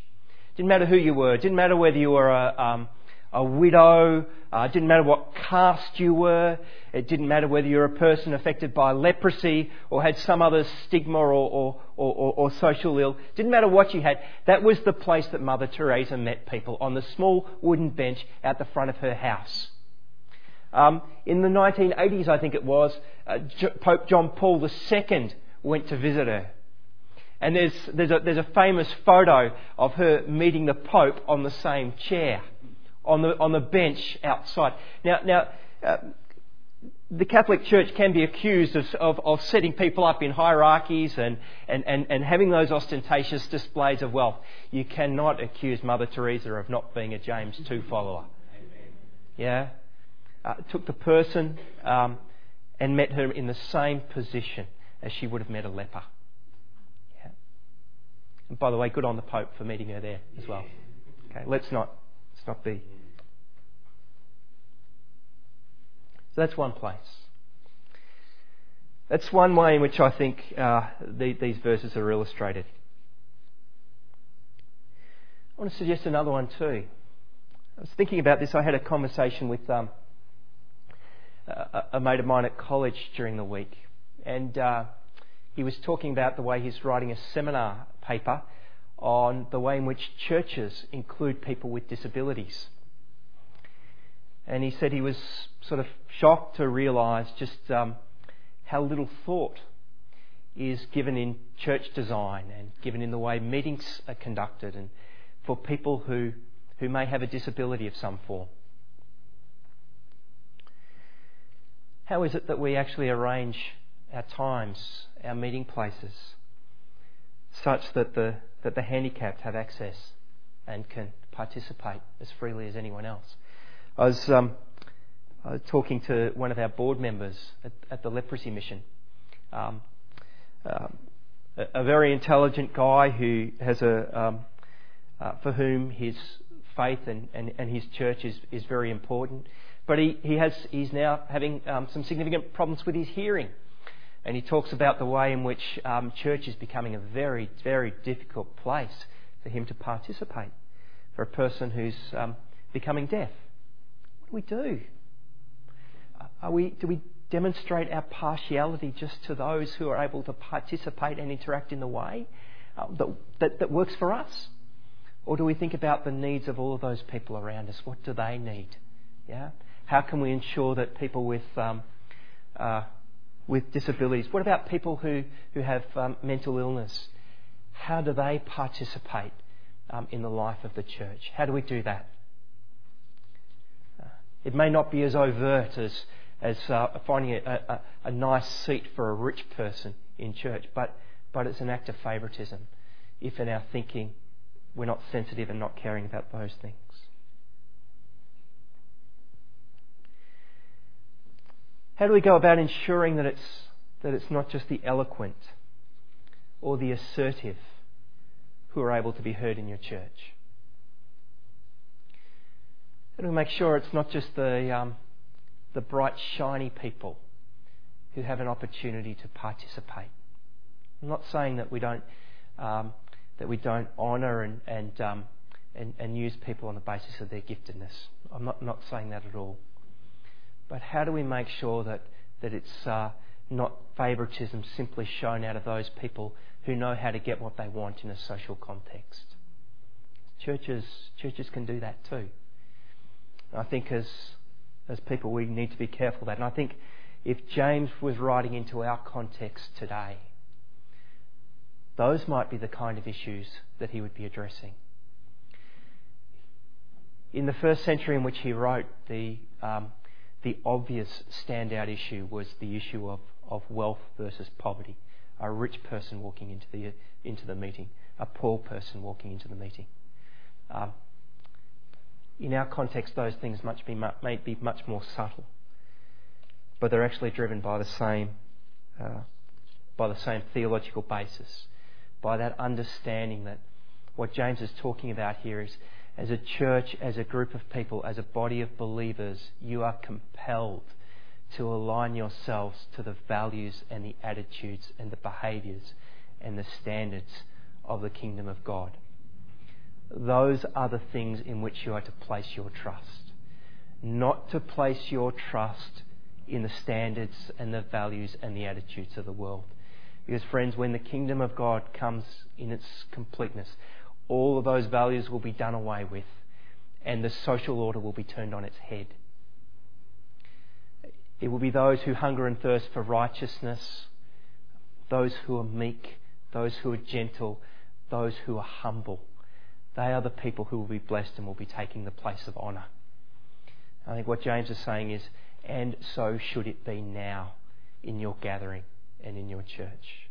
Didn't 0.55 0.69
matter 0.69 0.85
who 0.87 0.97
you 0.97 1.13
were, 1.13 1.37
didn't 1.37 1.55
matter 1.55 1.75
whether 1.75 1.97
you 1.97 2.11
were 2.11 2.29
a, 2.29 2.53
um, 2.57 2.89
a 3.33 3.43
widow, 3.43 4.25
uh, 4.53 4.59
it 4.61 4.73
didn't 4.73 4.87
matter 4.87 5.03
what 5.03 5.35
caste 5.35 5.99
you 5.99 6.13
were, 6.13 6.57
it 6.93 7.07
didn't 7.07 7.27
matter 7.27 7.47
whether 7.47 7.67
you 7.67 7.77
were 7.77 7.85
a 7.85 7.89
person 7.89 8.33
affected 8.33 8.73
by 8.73 8.91
leprosy 8.91 9.69
or 9.89 10.01
had 10.01 10.17
some 10.19 10.41
other 10.41 10.65
stigma 10.85 11.17
or, 11.17 11.31
or, 11.33 11.81
or, 11.97 12.33
or, 12.33 12.51
social 12.51 12.97
ill, 12.97 13.11
it 13.11 13.35
didn't 13.35 13.51
matter 13.51 13.67
what 13.67 13.93
you 13.93 14.01
had. 14.01 14.17
That 14.45 14.63
was 14.63 14.79
the 14.81 14.93
place 14.93 15.27
that 15.27 15.41
Mother 15.41 15.67
Teresa 15.67 16.17
met 16.17 16.45
people, 16.47 16.77
on 16.79 16.93
the 16.93 17.03
small 17.15 17.47
wooden 17.61 17.89
bench 17.89 18.25
out 18.43 18.57
the 18.57 18.65
front 18.65 18.89
of 18.89 18.97
her 18.97 19.13
house. 19.13 19.67
Um, 20.73 21.01
in 21.25 21.41
the 21.41 21.49
1980s, 21.49 22.27
I 22.27 22.37
think 22.37 22.53
it 22.53 22.63
was, 22.63 22.97
uh, 23.25 23.39
Pope 23.81 24.07
John 24.07 24.29
Paul 24.29 24.65
II 24.91 25.33
went 25.63 25.87
to 25.89 25.97
visit 25.97 26.27
her. 26.27 26.51
And 27.39 27.55
there's, 27.55 27.73
there's, 27.93 28.11
a, 28.11 28.19
there's 28.23 28.37
a 28.37 28.47
famous 28.55 28.87
photo 29.05 29.55
of 29.77 29.93
her 29.93 30.23
meeting 30.27 30.65
the 30.65 30.73
Pope 30.73 31.21
on 31.27 31.43
the 31.43 31.51
same 31.51 31.93
chair, 31.97 32.41
on 33.07 33.21
the, 33.21 33.39
on 33.39 33.51
the 33.51 33.59
bench 33.59 34.17
outside. 34.23 34.73
Now, 35.03 35.19
now 35.25 35.47
uh, 35.83 35.97
the 37.09 37.25
Catholic 37.25 37.63
Church 37.65 37.93
can 37.95 38.11
be 38.11 38.23
accused 38.23 38.75
of, 38.75 38.85
of, 38.95 39.19
of, 39.23 39.41
setting 39.43 39.71
people 39.71 40.03
up 40.03 40.21
in 40.21 40.31
hierarchies 40.31 41.17
and, 41.17 41.37
and, 41.67 41.85
and, 41.87 42.05
and 42.09 42.23
having 42.23 42.49
those 42.49 42.69
ostentatious 42.69 43.47
displays 43.47 44.01
of 44.01 44.11
wealth. 44.11 44.35
You 44.71 44.83
cannot 44.83 45.41
accuse 45.41 45.81
Mother 45.83 46.05
Teresa 46.05 46.51
of 46.53 46.69
not 46.69 46.93
being 46.93 47.13
a 47.13 47.19
James 47.19 47.59
II 47.71 47.83
follower. 47.89 48.25
Yeah? 49.37 49.69
Uh, 50.43 50.55
took 50.69 50.85
the 50.85 50.93
person 50.93 51.57
um, 51.83 52.17
and 52.79 52.97
met 52.97 53.13
her 53.13 53.31
in 53.31 53.47
the 53.47 53.57
same 53.71 54.01
position 54.01 54.67
as 55.01 55.11
she 55.13 55.27
would 55.27 55.41
have 55.41 55.49
met 55.49 55.63
a 55.63 55.69
leper. 55.69 56.03
Yeah? 57.23 57.31
And 58.49 58.59
by 58.59 58.69
the 58.69 58.77
way, 58.77 58.89
good 58.89 59.05
on 59.05 59.15
the 59.15 59.21
Pope 59.21 59.55
for 59.57 59.63
meeting 59.63 59.89
her 59.89 60.01
there 60.01 60.19
as 60.37 60.47
well. 60.47 60.65
Okay, 61.31 61.43
let's 61.45 61.71
not, 61.71 61.95
let's 62.35 62.47
not 62.47 62.63
be 62.65 62.81
So 66.37 66.41
that's 66.41 66.55
one 66.55 66.73
place. 66.73 66.93
That's 69.09 69.33
one 69.33 69.55
way 69.55 69.73
in 69.73 69.81
which 69.81 69.99
I 69.99 70.11
think 70.11 70.37
uh, 70.55 70.83
the, 71.01 71.33
these 71.33 71.57
verses 71.57 71.97
are 71.97 72.11
illustrated. 72.11 72.65
I 75.57 75.61
want 75.61 75.71
to 75.71 75.77
suggest 75.79 76.05
another 76.05 76.29
one 76.29 76.47
too. 76.59 76.83
I 77.75 77.81
was 77.81 77.89
thinking 77.97 78.19
about 78.19 78.39
this. 78.39 78.53
I 78.53 78.61
had 78.61 78.75
a 78.75 78.79
conversation 78.79 79.49
with 79.49 79.67
um, 79.67 79.89
a, 81.47 81.85
a, 81.93 81.99
mate 81.99 82.19
of 82.19 82.27
mine 82.27 82.45
at 82.45 82.55
college 82.55 83.09
during 83.15 83.35
the 83.35 83.43
week, 83.43 83.75
and 84.23 84.55
uh, 84.59 84.83
he 85.55 85.63
was 85.63 85.75
talking 85.77 86.11
about 86.11 86.35
the 86.35 86.43
way 86.43 86.61
he's 86.61 86.85
writing 86.85 87.11
a 87.11 87.17
seminar 87.33 87.87
paper 88.03 88.43
on 88.99 89.47
the 89.49 89.59
way 89.59 89.77
in 89.77 89.87
which 89.87 90.11
churches 90.27 90.85
include 90.91 91.41
people 91.41 91.71
with 91.71 91.89
disabilities. 91.89 92.67
And 94.47 94.63
he 94.63 94.71
said 94.71 94.93
he 94.93 95.01
was 95.01 95.17
sort 95.61 95.79
of 95.79 95.87
shocked 96.07 96.55
to 96.57 96.67
realise 96.67 97.27
just 97.37 97.69
um, 97.69 97.95
how 98.63 98.81
little 98.81 99.09
thought 99.25 99.59
is 100.55 100.85
given 100.91 101.17
in 101.17 101.35
church 101.57 101.93
design 101.93 102.45
and 102.57 102.71
given 102.81 103.01
in 103.01 103.11
the 103.11 103.17
way 103.17 103.39
meetings 103.39 104.01
are 104.07 104.15
conducted 104.15 104.75
and 104.75 104.89
for 105.45 105.55
people 105.55 105.99
who, 106.07 106.33
who 106.79 106.89
may 106.89 107.05
have 107.05 107.21
a 107.21 107.27
disability 107.27 107.87
of 107.87 107.95
some 107.95 108.19
form. 108.25 108.47
How 112.05 112.23
is 112.23 112.33
it 112.33 112.47
that 112.47 112.57
we 112.57 112.77
actually 112.77 113.09
arrange 113.09 113.73
our 114.13 114.23
times, 114.23 115.07
our 115.23 115.35
meeting 115.35 115.65
places, 115.65 116.13
such 117.51 117.91
that 117.93 118.15
the, 118.15 118.35
that 118.63 118.75
the 118.75 118.81
handicapped 118.81 119.41
have 119.41 119.55
access 119.55 120.13
and 120.65 120.87
can 120.87 121.11
participate 121.31 122.01
as 122.21 122.31
freely 122.39 122.67
as 122.67 122.77
anyone 122.77 123.05
else? 123.05 123.35
I 123.99 124.05
was, 124.05 124.29
um, 124.29 124.51
I 125.43 125.53
was 125.53 125.61
talking 125.65 126.01
to 126.01 126.29
one 126.35 126.51
of 126.51 126.59
our 126.59 126.69
board 126.69 126.99
members 126.99 127.35
at, 127.63 127.71
at 127.89 128.03
the 128.03 128.11
leprosy 128.11 128.51
mission. 128.51 128.83
Um, 129.51 129.81
um, 130.67 130.97
a, 131.57 131.81
a, 131.81 131.83
very 131.83 132.13
intelligent 132.13 132.73
guy 132.73 133.09
who 133.09 133.49
has 133.59 133.81
a, 133.81 134.19
um, 134.19 134.39
uh, 135.19 135.31
for 135.41 135.51
whom 135.51 135.89
his 135.89 136.15
faith 136.75 136.99
and, 137.07 137.27
and, 137.33 137.53
and 137.57 137.71
his 137.71 137.83
church 137.97 138.23
is, 138.23 138.35
is 138.51 138.65
very 138.65 138.91
important. 138.91 139.47
But 139.87 139.97
he, 139.97 140.19
he 140.21 140.35
has, 140.35 140.53
he's 140.69 140.93
now 140.93 141.21
having 141.27 141.61
um, 141.65 141.87
some 141.91 142.03
significant 142.03 142.53
problems 142.53 142.85
with 142.85 142.93
his 142.93 143.07
hearing. 143.07 143.49
And 144.25 144.35
he 144.35 144.43
talks 144.43 144.73
about 144.73 144.99
the 144.99 145.05
way 145.05 145.31
in 145.31 145.43
which 145.43 145.79
um, 145.83 146.13
church 146.21 146.47
is 146.47 146.53
becoming 146.53 146.93
a 146.93 146.99
very, 146.99 147.49
very 147.63 147.93
difficult 148.05 148.55
place 148.57 149.05
for 149.41 149.49
him 149.49 149.65
to 149.65 149.73
participate 149.73 150.51
for 151.15 151.23
a 151.23 151.27
person 151.27 151.71
who's 151.71 151.95
becoming 152.73 153.07
deaf. 153.07 153.31
We 154.31 154.41
do? 154.41 154.81
Are 156.41 156.51
we, 156.51 156.71
do 156.79 156.87
we 156.87 157.01
demonstrate 157.29 157.91
our 157.91 158.01
partiality 158.03 158.93
just 158.97 159.23
to 159.25 159.35
those 159.35 159.73
who 159.73 159.89
are 159.89 160.03
able 160.03 160.23
to 160.23 160.33
participate 160.33 161.19
and 161.19 161.31
interact 161.31 161.71
in 161.71 161.79
the 161.79 161.87
way 161.87 162.27
uh, 162.77 162.85
that, 162.97 163.07
that, 163.39 163.59
that 163.59 163.71
works 163.71 163.93
for 163.95 164.13
us? 164.13 164.47
Or 165.25 165.35
do 165.35 165.43
we 165.43 165.53
think 165.53 165.73
about 165.73 166.05
the 166.05 166.11
needs 166.11 166.47
of 166.47 166.59
all 166.59 166.73
of 166.73 166.81
those 166.81 167.01
people 167.03 167.37
around 167.37 167.69
us? 167.69 167.81
What 167.83 168.01
do 168.03 168.13
they 168.13 168.37
need? 168.37 168.69
Yeah? 169.27 169.49
How 169.85 170.01
can 170.01 170.21
we 170.21 170.31
ensure 170.31 170.75
that 170.75 170.97
people 170.97 171.25
with, 171.25 171.57
um, 171.57 171.83
uh, 172.55 172.83
with 173.47 173.71
disabilities, 173.71 174.27
what 174.31 174.41
about 174.41 174.69
people 174.69 174.97
who, 174.97 175.23
who 175.53 175.61
have 175.61 175.83
um, 175.95 176.17
mental 176.23 176.57
illness? 176.57 177.07
How 177.73 178.01
do 178.01 178.13
they 178.13 178.41
participate 178.45 179.33
um, 179.89 180.07
in 180.11 180.21
the 180.21 180.29
life 180.29 180.63
of 180.63 180.73
the 180.75 180.83
church? 180.83 181.31
How 181.35 181.45
do 181.45 181.51
we 181.51 181.61
do 181.61 181.83
that? 181.83 182.09
It 184.47 184.55
may 184.55 184.69
not 184.69 184.91
be 184.91 185.03
as 185.03 185.13
overt 185.13 185.77
as, 185.77 186.05
as 186.41 186.57
uh, 186.69 186.87
finding 187.05 187.33
a, 187.33 187.41
a, 187.67 187.81
a, 188.05 188.11
nice 188.11 188.47
seat 188.47 188.85
for 188.95 189.09
a 189.09 189.13
rich 189.13 189.43
person 189.49 189.93
in 190.17 190.33
church, 190.33 190.67
but, 190.73 190.97
but 191.33 191.47
it's 191.47 191.59
an 191.59 191.69
act 191.69 191.89
of 191.89 191.97
favouritism 192.01 192.59
if 193.19 193.41
in 193.41 193.49
our 193.49 193.61
thinking 193.73 194.13
we're 194.73 194.85
not 194.85 195.01
sensitive 195.11 195.49
and 195.49 195.59
not 195.59 195.75
caring 195.75 196.05
about 196.05 196.31
those 196.31 196.53
things. 196.61 196.75
How 201.95 202.07
do 202.07 202.13
we 202.13 202.21
go 202.21 202.37
about 202.37 202.57
ensuring 202.57 203.17
that 203.17 203.25
it's, 203.25 203.67
that 204.01 204.13
it's 204.13 204.31
not 204.31 204.47
just 204.47 204.69
the 204.69 204.79
eloquent 204.85 205.35
or 206.61 206.77
the 206.77 206.93
assertive 206.93 207.57
who 208.69 208.81
are 208.81 208.93
able 208.93 209.11
to 209.11 209.21
be 209.21 209.33
heard 209.33 209.57
in 209.57 209.67
your 209.67 209.77
church? 209.77 210.36
And 213.17 213.27
we 213.27 213.33
make 213.33 213.49
sure 213.49 213.77
it's 213.77 213.93
not 213.93 214.11
just 214.11 214.27
the, 214.35 214.75
um, 214.75 214.95
the 215.73 215.81
bright, 215.81 216.13
shiny 216.37 216.69
people 216.69 217.17
who 218.13 218.21
have 218.21 218.39
an 218.39 218.47
opportunity 218.47 219.15
to 219.15 219.27
participate. 219.29 220.09
I'm 221.01 221.09
not 221.09 221.23
saying 221.31 221.57
that 221.57 221.71
we 221.71 221.79
don't, 221.79 222.03
um, 222.59 222.93
that 223.39 223.47
we 223.47 223.57
don't 223.57 223.87
honour 223.97 224.43
and, 224.43 224.61
and, 224.67 225.01
um, 225.01 225.23
and, 225.75 225.93
and 225.99 226.17
use 226.17 226.33
people 226.45 226.69
on 226.69 226.75
the 226.75 226.81
basis 226.81 227.19
of 227.19 227.29
their 227.29 227.41
giftedness. 227.41 227.93
I'm 228.31 228.45
not, 228.45 228.61
not 228.61 228.79
saying 228.89 229.09
that 229.11 229.23
at 229.25 229.35
all. 229.35 229.57
But 230.69 230.81
how 230.81 231.03
do 231.03 231.11
we 231.11 231.23
make 231.23 231.47
sure 231.47 231.83
that, 231.83 232.01
that 232.41 232.53
it's 232.53 232.85
uh, 232.85 233.11
not 233.49 233.73
favouritism 233.95 234.63
simply 234.75 235.07
shown 235.19 235.43
out 235.43 235.55
of 235.55 235.63
those 235.63 235.89
people 236.01 236.33
who 236.65 236.75
know 236.75 236.95
how 236.95 237.11
to 237.11 237.19
get 237.19 237.41
what 237.41 237.57
they 237.57 237.67
want 237.67 238.03
in 238.03 238.09
a 238.09 238.17
social 238.17 238.55
context? 238.55 239.35
Churches, 240.39 240.83
churches 241.19 241.49
can 241.51 241.65
do 241.65 241.79
that 241.79 242.03
too. 242.09 242.29
I 243.55 243.63
think 243.63 243.91
as, 243.91 244.07
as 244.89 244.99
people, 245.01 245.31
we 245.31 245.45
need 245.45 245.71
to 245.71 245.77
be 245.77 245.87
careful 245.87 246.21
of 246.21 246.27
that. 246.27 246.37
And 246.37 246.43
I 246.43 246.49
think 246.49 246.75
if 247.23 247.37
James 247.47 247.89
was 248.01 248.17
writing 248.17 248.53
into 248.53 248.83
our 248.83 248.97
context 248.97 249.75
today, 249.77 250.17
those 251.97 252.27
might 252.27 252.49
be 252.49 252.57
the 252.57 252.67
kind 252.67 252.97
of 252.97 253.07
issues 253.07 253.47
that 253.79 253.89
he 253.89 254.01
would 254.01 254.13
be 254.13 254.25
addressing. 254.25 254.73
In 257.33 257.45
the 257.45 257.53
first 257.53 257.83
century 257.83 258.15
in 258.15 258.23
which 258.23 258.37
he 258.39 258.53
wrote, 258.53 258.85
the, 259.09 259.39
um, 259.61 259.91
the 260.43 260.57
obvious 260.65 261.23
standout 261.45 261.89
issue 261.89 262.27
was 262.29 262.47
the 262.59 262.75
issue 262.75 263.09
of, 263.09 263.19
of 263.49 263.63
wealth 263.69 263.99
versus 264.17 264.49
poverty. 264.57 264.95
A 265.39 265.51
rich 265.51 265.83
person 265.83 266.21
walking 266.21 266.49
into 266.49 266.67
the, 266.71 266.93
into 267.23 267.45
the 267.45 267.55
meeting, 267.55 267.89
a 268.19 268.25
poor 268.25 268.57
person 268.57 269.01
walking 269.01 269.31
into 269.31 269.47
the 269.47 269.55
meeting. 269.55 269.87
Um, 270.71 270.93
in 272.39 272.53
our 272.53 272.65
context, 272.65 273.15
those 273.15 273.33
things 273.35 273.59
be, 273.85 273.95
may 274.23 274.37
be 274.37 274.57
much 274.61 274.81
more 274.87 275.01
subtle, 275.15 275.45
but 276.79 276.91
they're 276.91 277.05
actually 277.05 277.31
driven 277.31 277.61
by 277.61 277.77
the 277.77 277.85
same, 277.85 278.29
uh, 278.99 279.21
by 279.95 280.07
the 280.07 280.19
same 280.19 280.43
theological 280.53 281.01
basis, 281.01 281.65
by 282.21 282.37
that 282.37 282.59
understanding 282.59 283.45
that 283.45 283.59
what 284.15 284.33
James 284.33 284.61
is 284.61 284.71
talking 284.79 285.11
about 285.11 285.37
here 285.37 285.61
is 285.61 285.77
as 286.17 286.31
a 286.31 286.37
church, 286.37 286.95
as 286.99 287.17
a 287.17 287.23
group 287.23 287.53
of 287.53 287.69
people, 287.69 288.03
as 288.05 288.17
a 288.17 288.23
body 288.23 288.61
of 288.61 288.77
believers, 288.77 289.51
you 289.61 289.83
are 289.83 289.93
compelled 289.93 290.83
to 291.55 291.63
align 291.67 292.15
yourselves 292.15 292.87
to 292.95 293.03
the 293.03 293.15
values 293.27 293.83
and 293.89 294.03
the 294.03 294.15
attitudes 294.23 294.91
and 294.99 295.11
the 295.11 295.17
behaviours 295.17 295.93
and 296.41 296.57
the 296.57 296.65
standards 296.81 297.43
of 297.85 298.01
the 298.01 298.09
kingdom 298.09 298.47
of 298.47 298.63
God. 298.63 298.97
Those 300.09 300.65
are 300.75 300.89
the 300.89 301.01
things 301.11 301.41
in 301.45 301.61
which 301.61 301.85
you 301.85 301.93
are 301.93 302.01
to 302.01 302.11
place 302.11 302.55
your 302.55 302.69
trust. 302.69 303.31
Not 304.01 304.49
to 304.51 304.59
place 304.59 305.11
your 305.11 305.31
trust 305.31 306.03
in 306.47 306.63
the 306.63 306.69
standards 306.69 307.51
and 307.59 307.73
the 307.73 307.81
values 307.81 308.37
and 308.41 308.55
the 308.55 308.65
attitudes 308.65 309.17
of 309.17 309.25
the 309.25 309.31
world. 309.31 309.65
Because, 310.25 310.43
friends, 310.43 310.77
when 310.77 310.91
the 310.91 310.99
kingdom 310.99 311.41
of 311.41 311.55
God 311.55 311.93
comes 311.93 312.23
in 312.57 312.71
its 312.71 312.85
completeness, 313.11 313.69
all 314.27 314.57
of 314.57 314.65
those 314.65 314.85
values 314.85 315.29
will 315.29 315.39
be 315.39 315.51
done 315.51 315.73
away 315.73 316.03
with 316.03 316.25
and 317.07 317.23
the 317.23 317.29
social 317.29 317.79
order 317.79 317.99
will 317.99 318.11
be 318.11 318.23
turned 318.23 318.53
on 318.53 318.65
its 318.65 318.77
head. 318.77 319.07
It 321.39 321.47
will 321.47 321.59
be 321.59 321.69
those 321.69 322.01
who 322.01 322.13
hunger 322.13 322.47
and 322.47 322.59
thirst 322.59 322.89
for 322.91 323.01
righteousness, 323.01 324.07
those 325.09 325.33
who 325.45 325.57
are 325.57 325.63
meek, 325.63 326.17
those 326.51 326.75
who 326.77 326.91
are 326.91 326.97
gentle, 326.97 327.61
those 328.09 328.33
who 328.45 328.57
are 328.57 328.63
humble. 328.63 329.21
They 329.97 330.13
are 330.13 330.21
the 330.21 330.29
people 330.29 330.65
who 330.65 330.77
will 330.77 330.85
be 330.85 330.99
blessed 330.99 331.33
and 331.37 331.47
will 331.47 331.55
be 331.55 331.65
taking 331.65 332.05
the 332.05 332.11
place 332.11 332.47
of 332.47 332.55
honour. 332.55 332.85
I 334.05 334.13
think 334.13 334.27
what 334.27 334.41
James 334.41 334.69
is 334.69 334.77
saying 334.77 335.09
is, 335.09 335.23
and 335.63 335.97
so 336.13 336.37
should 336.37 336.67
it 336.67 336.85
be 336.85 337.01
now 337.01 337.55
in 338.03 338.19
your 338.19 338.35
gathering 338.39 338.83
and 339.23 339.37
in 339.37 339.49
your 339.49 339.63
church. 339.63 340.29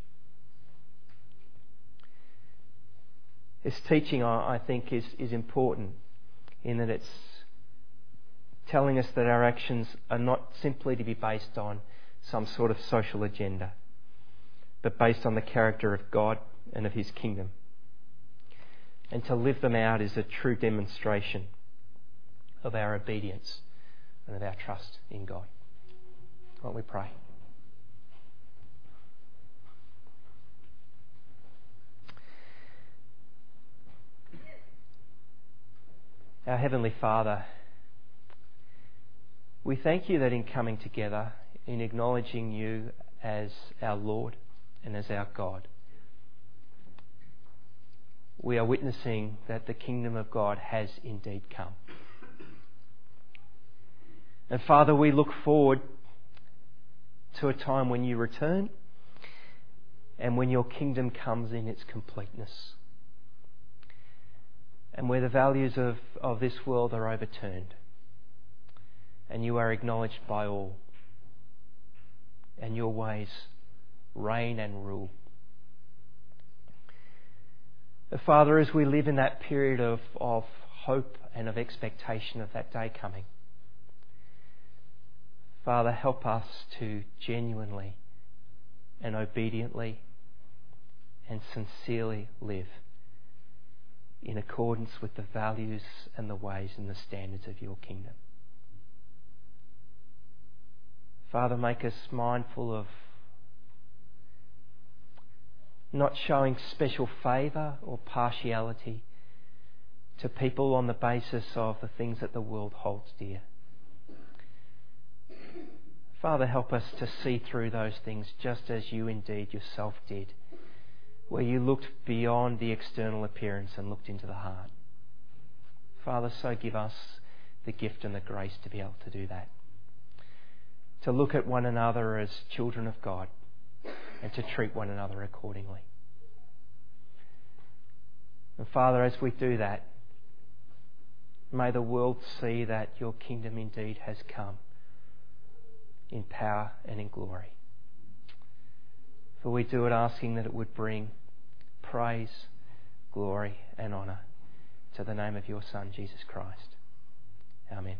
This 3.63 3.77
teaching, 3.81 4.23
I 4.23 4.57
think, 4.65 4.93
is, 4.93 5.03
is 5.19 5.33
important 5.33 5.91
in 6.63 6.77
that 6.77 6.89
it's 6.89 7.09
telling 8.67 8.97
us 8.97 9.07
that 9.15 9.25
our 9.25 9.43
actions 9.43 9.87
are 10.09 10.17
not 10.17 10.53
simply 10.61 10.95
to 10.95 11.03
be 11.03 11.13
based 11.13 11.57
on 11.57 11.81
some 12.21 12.45
sort 12.45 12.71
of 12.71 12.79
social 12.79 13.23
agenda, 13.23 13.73
but 14.81 14.97
based 14.97 15.25
on 15.25 15.35
the 15.35 15.41
character 15.41 15.93
of 15.93 16.09
God 16.09 16.39
and 16.71 16.85
of 16.85 16.93
His 16.93 17.11
kingdom. 17.11 17.49
And 19.11 19.23
to 19.25 19.35
live 19.35 19.61
them 19.61 19.75
out 19.75 20.01
is 20.01 20.17
a 20.17 20.23
true 20.23 20.55
demonstration 20.55 21.47
of 22.63 22.75
our 22.75 22.95
obedience 22.95 23.61
and 24.25 24.35
of 24.35 24.43
our 24.43 24.55
trust 24.55 24.99
in 25.09 25.25
God. 25.25 25.45
Why 26.61 26.69
don't 26.69 26.75
we 26.75 26.81
pray? 26.81 27.09
Our 36.45 36.57
Heavenly 36.57 36.93
Father, 37.01 37.43
we 39.65 39.75
thank 39.75 40.07
you 40.09 40.19
that 40.19 40.31
in 40.31 40.45
coming 40.45 40.77
together, 40.77 41.33
in 41.65 41.81
acknowledging 41.81 42.53
you 42.53 42.91
as 43.21 43.51
our 43.81 43.97
Lord 43.97 44.37
and 44.85 44.95
as 44.95 45.11
our 45.11 45.27
God, 45.33 45.67
we 48.41 48.57
are 48.57 48.65
witnessing 48.65 49.37
that 49.47 49.67
the 49.67 49.73
kingdom 49.73 50.15
of 50.15 50.29
God 50.29 50.57
has 50.57 50.89
indeed 51.03 51.43
come. 51.55 51.73
And 54.49 54.61
Father, 54.61 54.95
we 54.95 55.11
look 55.11 55.29
forward 55.43 55.81
to 57.39 57.49
a 57.49 57.53
time 57.53 57.89
when 57.89 58.03
you 58.03 58.17
return 58.17 58.69
and 60.17 60.37
when 60.37 60.49
your 60.49 60.63
kingdom 60.63 61.11
comes 61.11 61.51
in 61.51 61.67
its 61.67 61.83
completeness 61.83 62.73
and 64.93 65.09
where 65.09 65.21
the 65.21 65.29
values 65.29 65.73
of, 65.75 65.97
of 66.21 66.39
this 66.39 66.65
world 66.65 66.93
are 66.93 67.11
overturned 67.11 67.75
and 69.29 69.43
you 69.43 69.57
are 69.57 69.71
acknowledged 69.71 70.19
by 70.27 70.45
all, 70.45 70.77
and 72.59 72.75
your 72.75 72.91
ways 72.93 73.27
reign 74.15 74.59
and 74.59 74.85
rule. 74.85 75.11
Father, 78.25 78.57
as 78.57 78.73
we 78.73 78.85
live 78.85 79.07
in 79.07 79.17
that 79.17 79.41
period 79.41 79.81
of, 79.81 79.99
of 80.19 80.45
hope 80.85 81.17
and 81.35 81.49
of 81.49 81.57
expectation 81.57 82.39
of 82.39 82.53
that 82.53 82.71
day 82.71 82.89
coming, 82.89 83.25
Father, 85.65 85.91
help 85.91 86.25
us 86.25 86.45
to 86.79 87.03
genuinely 87.19 87.97
and 89.01 89.15
obediently 89.15 89.99
and 91.29 91.41
sincerely 91.53 92.29
live 92.39 92.67
in 94.23 94.37
accordance 94.37 95.01
with 95.01 95.13
the 95.15 95.25
values 95.33 95.81
and 96.15 96.29
the 96.29 96.35
ways 96.35 96.71
and 96.77 96.89
the 96.89 96.95
standards 96.95 97.45
of 97.47 97.61
your 97.61 97.77
kingdom. 97.81 98.13
Father, 101.29 101.57
make 101.57 101.83
us 101.83 102.07
mindful 102.09 102.73
of 102.73 102.87
not 105.91 106.15
showing 106.17 106.57
special 106.71 107.09
favour 107.23 107.75
or 107.81 107.97
partiality 107.97 109.03
to 110.19 110.29
people 110.29 110.73
on 110.75 110.87
the 110.87 110.93
basis 110.93 111.45
of 111.55 111.77
the 111.81 111.89
things 111.97 112.19
that 112.19 112.33
the 112.33 112.41
world 112.41 112.73
holds 112.73 113.13
dear. 113.19 113.41
Father, 116.21 116.47
help 116.47 116.73
us 116.73 116.83
to 116.97 117.07
see 117.23 117.37
through 117.37 117.69
those 117.69 117.93
things 118.03 118.27
just 118.41 118.69
as 118.69 118.91
you 118.91 119.07
indeed 119.07 119.53
yourself 119.53 119.93
did, 120.07 120.33
where 121.29 121.43
you 121.43 121.59
looked 121.59 121.87
beyond 122.05 122.59
the 122.59 122.71
external 122.71 123.23
appearance 123.23 123.71
and 123.77 123.89
looked 123.89 124.09
into 124.09 124.25
the 124.25 124.33
heart. 124.33 124.71
Father, 126.03 126.31
so 126.41 126.55
give 126.55 126.75
us 126.75 126.93
the 127.65 127.71
gift 127.71 128.03
and 128.03 128.15
the 128.15 128.19
grace 128.19 128.57
to 128.63 128.69
be 128.69 128.79
able 128.79 128.95
to 129.03 129.09
do 129.11 129.27
that 129.27 129.47
to 131.01 131.11
look 131.11 131.35
at 131.35 131.47
one 131.47 131.65
another 131.65 132.17
as 132.17 132.29
children 132.49 132.87
of 132.87 133.01
God 133.01 133.27
and 134.23 134.33
to 134.33 134.43
treat 134.55 134.75
one 134.75 134.89
another 134.89 135.23
accordingly. 135.23 135.81
And 138.57 138.67
Father, 138.69 139.03
as 139.03 139.13
we 139.21 139.31
do 139.31 139.57
that, 139.57 139.85
may 141.51 141.71
the 141.71 141.81
world 141.81 142.17
see 142.41 142.65
that 142.65 142.89
your 142.99 143.13
kingdom 143.13 143.57
indeed 143.57 143.97
has 144.05 144.17
come 144.27 144.57
in 146.09 146.23
power 146.23 146.71
and 146.85 146.99
in 146.99 147.09
glory. 147.09 147.51
For 149.43 149.51
we 149.51 149.63
do 149.63 149.85
it 149.85 149.91
asking 149.91 150.35
that 150.35 150.45
it 150.45 150.53
would 150.53 150.73
bring 150.73 151.11
praise, 151.81 152.47
glory, 153.13 153.59
and 153.77 153.93
honour 153.93 154.19
to 154.95 155.03
the 155.03 155.13
name 155.13 155.35
of 155.35 155.47
your 155.47 155.61
Son, 155.71 155.91
Jesus 155.95 156.19
Christ. 156.27 156.75
Amen. 157.71 157.97